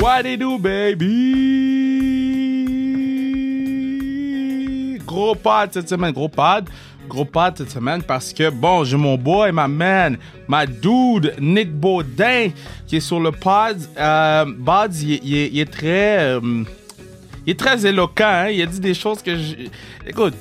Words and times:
What 0.00 0.24
it 0.24 0.40
do, 0.40 0.56
baby? 0.58 1.36
Gros 5.04 5.34
pod 5.34 5.72
cette 5.74 5.90
semaine, 5.90 6.12
gros 6.12 6.28
pod. 6.30 6.70
Gros 7.06 7.26
pod 7.26 7.58
cette 7.58 7.70
semaine 7.70 8.02
parce 8.02 8.32
que, 8.32 8.48
bon, 8.48 8.82
j'ai 8.84 8.96
mon 8.96 9.18
boy, 9.18 9.52
ma 9.52 9.68
man, 9.68 10.16
ma 10.48 10.64
dude, 10.64 11.34
Nick 11.38 11.70
Baudin, 11.72 12.48
qui 12.86 12.96
est 12.96 13.00
sur 13.00 13.20
le 13.20 13.30
pod. 13.30 13.76
Euh, 13.98 14.46
il 15.02 15.60
est 15.60 15.70
très... 15.70 16.18
euh, 16.18 16.64
il 17.46 17.52
est 17.52 17.58
très 17.58 17.86
éloquent, 17.86 18.24
hein? 18.26 18.48
il 18.48 18.60
a 18.62 18.66
dit 18.66 18.80
des 18.80 18.94
choses 18.94 19.22
que 19.22 19.34
je... 19.36 19.54
Écoute, 20.06 20.34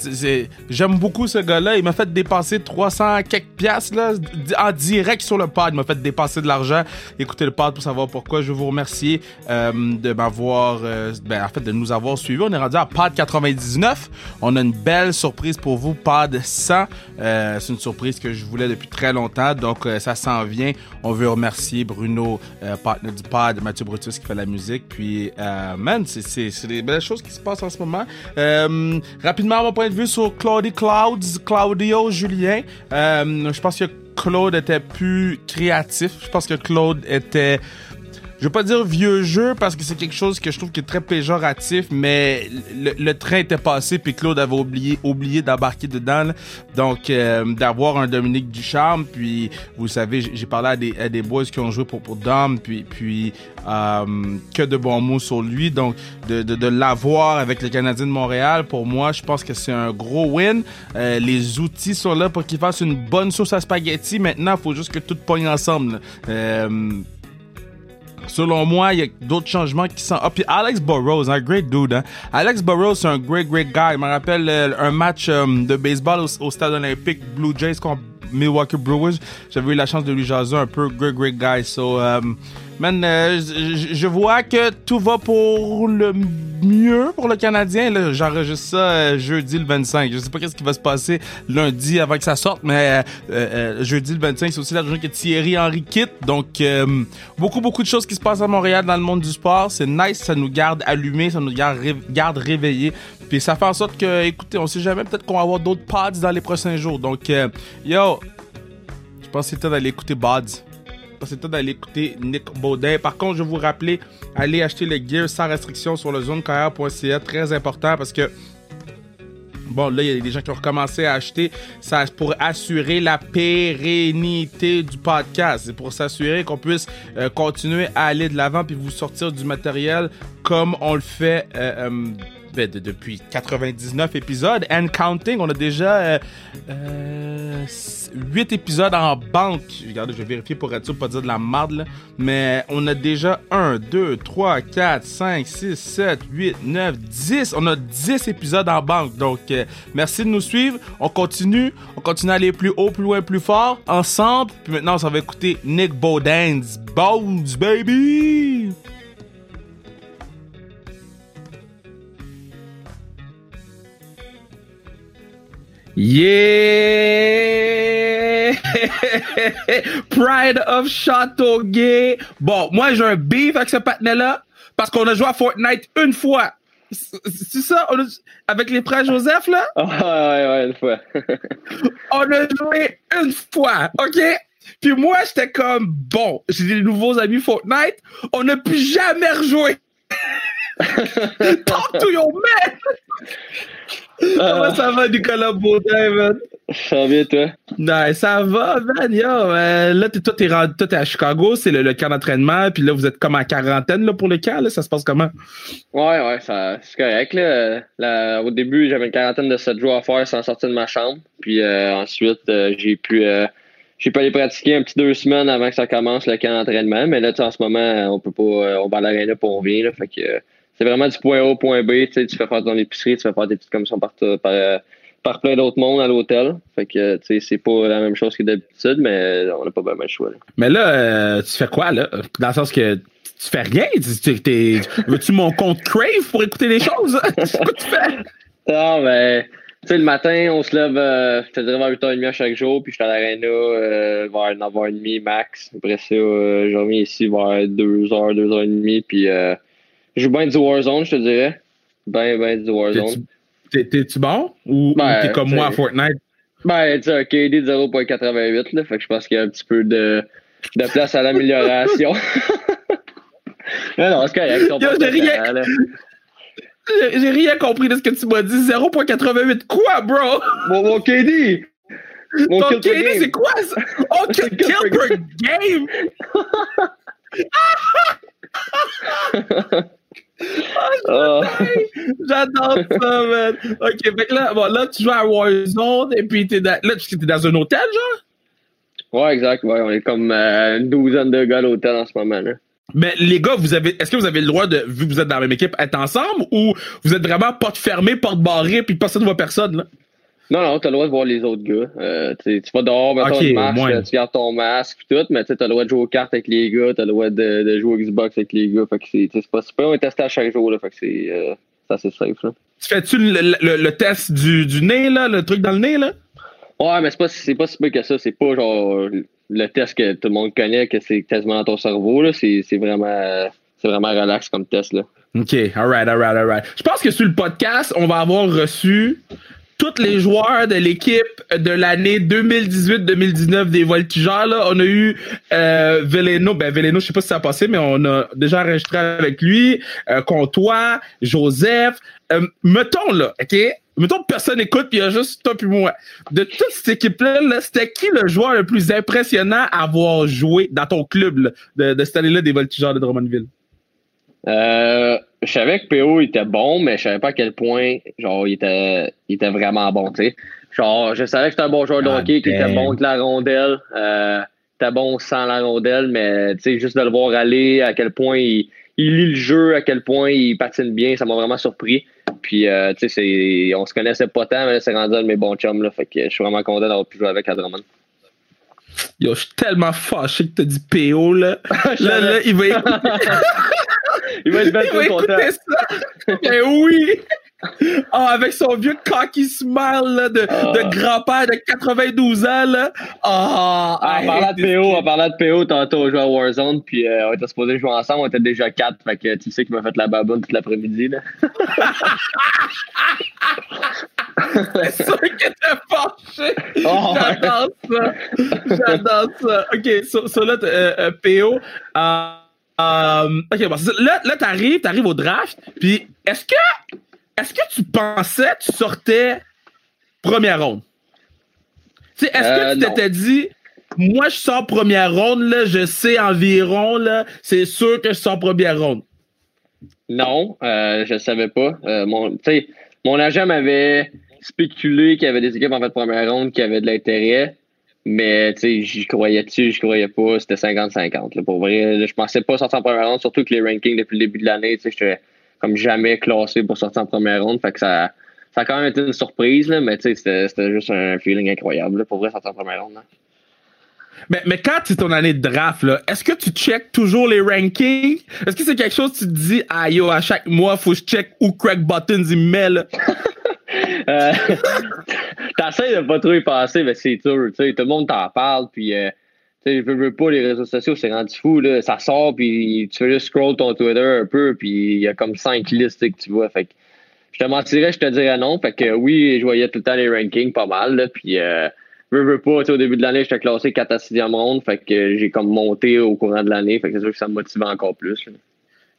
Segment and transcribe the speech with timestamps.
[0.69, 1.77] j'aime beaucoup ce gars-là.
[1.77, 4.13] Il m'a fait dépenser 300 quelques piastres là,
[4.57, 5.69] en direct sur le pod.
[5.71, 6.83] Il m'a fait dépenser de l'argent.
[7.17, 8.41] Écoutez le pod pour savoir pourquoi.
[8.41, 10.79] Je veux vous remercier euh, de m'avoir...
[10.83, 12.41] euh, ben, en fait, de nous avoir suivis.
[12.41, 14.09] On est rendu à pod 99.
[14.41, 16.85] On a une belle surprise pour vous, pod 100.
[17.19, 19.53] Euh, c'est une surprise que je voulais depuis très longtemps.
[19.53, 20.71] Donc, ça s'en vient.
[21.03, 22.39] On veut remercier Bruno,
[22.83, 24.83] partenaire du pod, Mathieu Brutus qui fait la musique.
[24.89, 25.31] Puis,
[25.77, 26.49] man, c'est-
[26.89, 28.05] belles choses qui se passent en ce moment.
[28.37, 32.61] Euh, rapidement, mon point de vue sur Claudie Clouds, Claudio Julien.
[32.93, 36.11] Euh, je pense que Claude était plus créatif.
[36.21, 37.59] Je pense que Claude était
[38.39, 40.79] je veux pas dire vieux jeu parce que c'est quelque chose que je trouve qui
[40.79, 44.55] est très péjoratif, mais le, le train était passé puis Claude avait
[45.03, 46.23] oublié d'embarquer dedans.
[46.23, 46.33] là.
[46.75, 51.45] Donc euh, d'avoir un Dominique Ducharme, puis vous savez, j'ai parlé à des, des boys
[51.45, 53.33] qui ont joué pour pour Dom, puis puis
[53.67, 54.05] euh,
[54.53, 55.71] que de bons mots sur lui.
[55.71, 55.95] Donc
[56.27, 60.27] de, l'avoir avec les Canadiens de Montréal, pour moi, je pense que c'est un gros
[60.27, 60.63] win.
[60.95, 64.19] Euh, les outils sont là pour qu'il fasse une bonne sauce à spaghetti.
[64.19, 65.99] Maintenant, il faut juste que tout pogne ensemble.
[68.27, 70.17] Selon moi, il y a d'autres changements qui sont.
[70.21, 71.93] Ah, puis Alex Burrows, un great dude.
[71.93, 72.03] Hein?
[72.31, 73.93] Alex Burrows, c'est un great, great guy.
[73.93, 77.75] Je me rappelle euh, un match euh, de baseball au, au stade olympique Blue Jays
[77.75, 79.15] contre Milwaukee Brewers.
[79.49, 80.89] J'avais eu la chance de lui jaser un peu.
[80.89, 81.63] Great, great guy.
[81.63, 82.21] So, euh,
[82.79, 83.39] man, euh,
[83.93, 86.13] je- vois que tout va pour le
[86.61, 87.89] mieux pour le Canadien.
[87.89, 90.11] Là, j'enregistre ça euh, jeudi le 25.
[90.11, 93.83] Je sais pas qu'est-ce qui va se passer lundi avant que ça sorte, mais euh,
[93.83, 96.11] jeudi le 25, c'est aussi la journée que Thierry Henry quitte.
[96.25, 96.61] Donc,
[97.37, 99.71] beaucoup, beaucoup de choses qui se passent à Montréal dans le monde du sport.
[99.71, 102.93] C'est nice, ça nous garde allumés, ça nous garde, garde réveillés.
[103.29, 105.85] Puis ça fait en sorte que, écoutez, on sait jamais, peut-être qu'on va avoir d'autres
[105.85, 106.97] pods dans les prochains jours.
[106.99, 107.29] Donc,
[107.85, 108.19] yo,
[109.21, 110.63] je pense que c'est temps d'aller écouter Bods.
[111.25, 112.97] C'est temps d'aller écouter Nick Baudin.
[112.97, 113.99] Par contre, je vais vous rappeler,
[114.35, 117.19] allez acheter le gear sans restriction sur le zonecarrière.ca.
[117.19, 118.29] Très important parce que
[119.69, 121.51] Bon, là, il y a des gens qui ont recommencé à acheter.
[121.79, 125.65] Ça pour assurer la pérennité du podcast.
[125.67, 126.87] C'est pour s'assurer qu'on puisse
[127.17, 130.09] euh, continuer à aller de l'avant puis vous sortir du matériel
[130.43, 132.07] comme on le fait euh, euh,
[132.53, 134.65] ben, de- depuis 99 épisodes.
[134.69, 136.19] And counting, on a déjà euh,
[136.69, 137.65] euh,
[138.31, 139.61] 8 épisodes en banque.
[139.87, 141.85] Regardez, je vais vérifier pour être sûr pas dire de la marde, là.
[142.17, 147.53] Mais on a déjà 1, 2, 3, 4, 5, 6, 7, 8, 9, 10.
[147.57, 149.15] On a 10 épisodes en banque.
[149.15, 150.77] Donc, euh, merci de nous suivre.
[150.99, 151.73] On continue.
[151.95, 153.79] On continue à aller plus haut, plus loin, plus fort.
[153.87, 154.51] Ensemble.
[154.63, 158.71] Puis maintenant, ça va écouter Nick Baudin's Bones, baby!
[166.89, 168.53] Yeah!
[170.09, 172.17] Pride of Châteauguay.
[172.39, 174.43] Bon, moi, j'ai un beef avec ce patinet-là
[174.77, 176.53] parce qu'on a joué à Fortnite une fois.
[176.91, 177.85] C'est ça?
[177.89, 178.05] On a-
[178.47, 179.67] avec les frères Joseph, là?
[179.75, 180.99] Ah, ouais, ouais, une fois.
[182.11, 184.19] On a joué une fois, OK?
[184.81, 187.97] Puis moi, j'étais comme, bon, j'ai des nouveaux amis Fortnite,
[188.33, 189.77] on n'a plus jamais rejoué.
[191.65, 192.77] Talk to your man!
[194.37, 196.39] Comment ça va, Nicolas Baudin, man?
[196.71, 197.47] Ça va bien, toi?
[197.77, 199.25] Non, ça va, man, yo.
[199.27, 202.69] euh, là, t'es, toi, t'es, rendu- toi, t'es à Chicago, c'est le, le camp d'entraînement,
[202.69, 205.03] puis là, vous êtes comme en quarantaine là, pour le camp, là, ça se passe
[205.03, 205.29] comment?
[205.93, 207.33] Ouais, ouais, ça, c'est correct.
[207.33, 208.41] Là.
[208.43, 211.17] Au début, j'avais une quarantaine de 7 jours à faire sans sortir de ma chambre.
[211.41, 213.23] Puis euh, ensuite, euh, j'ai pu
[213.97, 217.07] j'ai pu aller pratiquer un petit deux semaines avant que ça commence le camp d'entraînement.
[217.07, 218.79] Mais là, en ce moment, on peut pas.
[218.83, 219.83] on va à l'aréna pour on vient.
[219.85, 220.21] Là, fait que
[220.79, 221.91] c'est vraiment du point A au point B.
[222.07, 224.51] Tu sais, tu fais faire ton épicerie, tu fais faire des petites commissions par, par,
[224.51, 224.77] euh,
[225.23, 226.55] par plein d'autres mondes à l'hôtel.
[226.73, 229.81] Fait que tu sais, c'est pas la même chose que d'habitude, mais on n'a pas
[229.81, 230.29] vraiment le choix.
[230.29, 230.37] là.
[230.55, 232.09] Mais là, euh, tu fais quoi, là?
[232.39, 233.87] Dans le sens que tu fais rien?
[233.93, 237.19] Tu, veux-tu mon compte Crave pour écouter les choses?
[237.43, 238.17] C'est quoi tu fais?
[238.69, 239.49] Non, mais,
[239.81, 242.55] tu sais, le matin, on se lève, euh, je te dirais vers 8h30 à chaque
[242.55, 245.71] jour, puis je suis à l'aréna euh, vers 9h30 max.
[245.75, 249.55] Après ça, euh, je reviens ici vers 2h, 2h30, puis euh,
[250.19, 251.61] je joue bien du Warzone, je te dirais.
[252.05, 253.05] Ben, ben du Warzone.
[253.05, 253.25] T'es-tu,
[253.71, 254.51] t'es- t'es-tu bon?
[254.65, 256.17] Ou, ou Ben, t'es comme moi à Fortnite?
[256.65, 259.49] Ben, tu sais, KD de 0.88, là, fait que je pense qu'il y a un
[259.49, 260.23] petit peu de,
[260.75, 262.11] de place à l'amélioration.
[263.97, 264.67] non, non, c'est correct.
[264.69, 265.53] Yo, j'ai rien-.
[267.13, 268.67] J'ai, rien compris de ce que tu m'as dit.
[268.67, 269.67] 0.88.
[269.67, 270.41] Quoi, bro?
[270.69, 271.65] Mon, mon KD!
[272.49, 273.81] Mon Ton KD, c'est quoi ça?
[274.11, 275.87] Oh, kill, kill per game!
[281.07, 281.41] Ah.
[282.27, 283.57] J'adore ça, man.
[283.81, 286.95] Ok, fait que là, bon, là, tu joues à Warzone et puis t'es dans, là,
[286.95, 289.21] tu es dans un hôtel, genre?
[289.21, 289.63] Ouais, exact.
[289.63, 292.41] Ouais, on est comme euh, une douzaine de gars à l'hôtel en ce moment.
[292.41, 292.51] Là.
[292.93, 295.19] Mais les gars, vous avez, est-ce que vous avez le droit de, vu que vous
[295.19, 298.83] êtes dans la même équipe, être ensemble ou vous êtes vraiment porte fermée, porte barrée,
[298.83, 299.85] puis personne ne voit personne, là?
[300.51, 301.89] Non, non, t'as le droit de voir les autres gars.
[301.99, 305.51] Euh, tu vas dehors, mettons une marche, tu gardes ton masque pis tout, mais tu
[305.51, 307.79] as le droit de jouer aux cartes avec les gars, t'as le droit de, de
[307.79, 308.85] jouer au Xbox avec les gars.
[308.89, 311.27] Fait que c'est pas super, on est testé à chaque jour, là, fait que c'est
[311.29, 311.53] euh,
[311.87, 312.41] c'est assez safe.
[312.43, 312.51] Là.
[312.81, 315.97] Tu fais-tu le, le- le test du, du nez, là, le truc dans le nez,
[315.97, 316.13] là?
[316.79, 318.17] Ouais, mais c'est pas, c'est pas si que ça.
[318.17, 319.09] C'est pas genre
[319.49, 322.21] le test que tout le monde connaît, que c'est quasiment dans ton cerveau.
[322.21, 322.31] là.
[322.33, 324.93] C'est c'est vraiment, c'est vraiment relax comme test.
[324.93, 325.01] Là.
[325.35, 326.63] OK, alright, alright, alright.
[326.77, 329.19] Je pense que sur le podcast, on va avoir reçu
[329.79, 331.23] tous les joueurs de l'équipe
[331.55, 334.45] de l'année 2018-2019 des Voltigeurs.
[334.45, 334.65] Là.
[334.67, 335.17] On a eu
[335.53, 338.61] euh, Veleno, ben Veleno, je sais pas si ça a passé, mais on a déjà
[338.61, 341.97] enregistré avec lui, euh, Comtois, Joseph.
[342.31, 343.55] Euh, mettons là, OK?
[343.97, 345.93] Mettons que personne écoute, puis il y a juste toi puis moi.
[346.31, 350.69] De toute cette équipe-là, là, c'était qui le joueur le plus impressionnant à avoir joué
[350.71, 353.47] dans ton club là, de, de cette année-là des Voltigeurs de Drummondville?
[354.47, 358.47] Euh, je savais que PO était bon, mais je savais pas à quel point genre
[358.47, 360.11] il était, il était vraiment bon.
[360.11, 360.35] tu sais.
[360.71, 362.99] Genre, je savais que c'était un bon joueur de Ah, hockey, qu'il était bon avec
[362.99, 363.79] la rondelle.
[363.95, 364.41] Euh,
[364.79, 368.11] était bon sans la rondelle, mais tu sais, juste de le voir aller, à quel
[368.11, 371.57] point il, il lit le jeu, à quel point il patine bien, ça m'a vraiment
[371.57, 372.05] surpris.
[372.41, 375.35] Puis, euh, tu sais, on se connaissait pas tant, mais c'est rendu un de mes
[375.35, 375.81] bons chums.
[375.81, 377.81] Là, fait que je suis vraiment content d'avoir pu jouer avec à Drummond.
[379.19, 381.59] Yo, je suis tellement fâché que t'as dit PO, là.
[381.99, 382.91] là, là, il va écouter,
[384.45, 385.37] il va être trop content.
[385.37, 386.37] écouter ça.
[386.43, 387.21] Mais oui!
[388.13, 389.75] Ah, avec son vieux cocky smile,
[390.15, 390.71] là, de, Ah.
[390.71, 392.93] de grand-père de 92 ans, là.
[393.21, 396.81] Ah, Ah, en parlant de PO, en parlant de PO, tantôt on jouait à Warzone,
[396.81, 399.65] puis euh, on était supposé jouer ensemble, on était déjà quatre, fait que tu sais
[399.65, 401.09] qu'il m'a fait la baboune toute l'après-midi.
[401.09, 401.19] là.
[404.73, 406.55] C'est sûr que t'es fâché.
[406.85, 407.13] Oh.
[407.19, 408.13] J'adore ça.
[408.87, 409.65] J'adore ça.
[409.73, 411.59] OK, so, so là, euh, euh, PO.
[412.79, 416.55] Euh, euh, OK, bon, là, là t'arrives, t'arrives au draft, puis est-ce que,
[417.37, 419.41] est-ce que tu pensais que tu sortais
[420.21, 420.81] première ronde?
[422.17, 422.93] Tu sais, est-ce Euh, que tu non.
[422.93, 423.49] t'étais dit,
[423.97, 428.39] moi, je sors première ronde, là, je sais environ, là, c'est sûr que je sors
[428.39, 429.03] première ronde?
[430.09, 431.77] Non, euh, je savais pas.
[431.85, 432.67] Euh, mon, tu
[433.05, 434.11] mon agent m'avait
[434.41, 437.55] spéculé qu'il y avait des équipes en fait première ronde qui avaient de l'intérêt,
[438.05, 440.39] mais tu sais, j'y croyais dessus, j'y croyais pas.
[440.39, 441.35] C'était 50-50.
[441.35, 441.43] là.
[441.43, 444.17] Pour vrai, là, je pensais pas sortir en première ronde, surtout que les rankings depuis
[444.17, 445.21] le début de l'année, tu sais, j'étais
[445.59, 447.59] comme jamais classé pour sortir en première ronde.
[447.61, 448.11] Fait que ça,
[448.51, 451.49] ça a quand même été une surprise, là, mais tu sais, c'était juste un feeling
[451.49, 452.95] incroyable là, pour vrai sortir en première ronde.
[452.95, 453.03] là.
[454.29, 457.39] Mais, mais quand c'est ton année de draft, là, est-ce que tu checkes toujours les
[457.39, 458.19] rankings?
[458.45, 460.91] Est-ce que c'est quelque chose que tu te dis, ah yo, à chaque mois, faut
[460.91, 462.85] que je check où Craig Buttons il me met, là?
[464.07, 464.31] Euh,
[465.57, 467.49] T'essayes de pas trop y passer, mais c'est dur.
[467.55, 469.09] Tout le monde t'en parle, puis euh,
[469.65, 471.59] je veux, veux pas, les réseaux sociaux, c'est rendu fou.
[471.59, 475.07] Là, ça sort, puis tu fais juste scroll ton Twitter un peu, puis il y
[475.07, 476.49] a comme cinq listes que tu vois.
[476.49, 476.71] Fait que
[477.31, 478.59] je te mentirais, je te dirais non.
[478.59, 481.69] Fait que oui, je voyais tout le temps les rankings pas mal, là, puis euh,
[482.11, 485.17] veux, veux pas, au début de l'année, j'étais classé 4 à 6e ronde, fait que
[485.17, 487.65] j'ai comme monté au courant de l'année, fait que c'est sûr que ça me motivait
[487.65, 488.25] encore plus.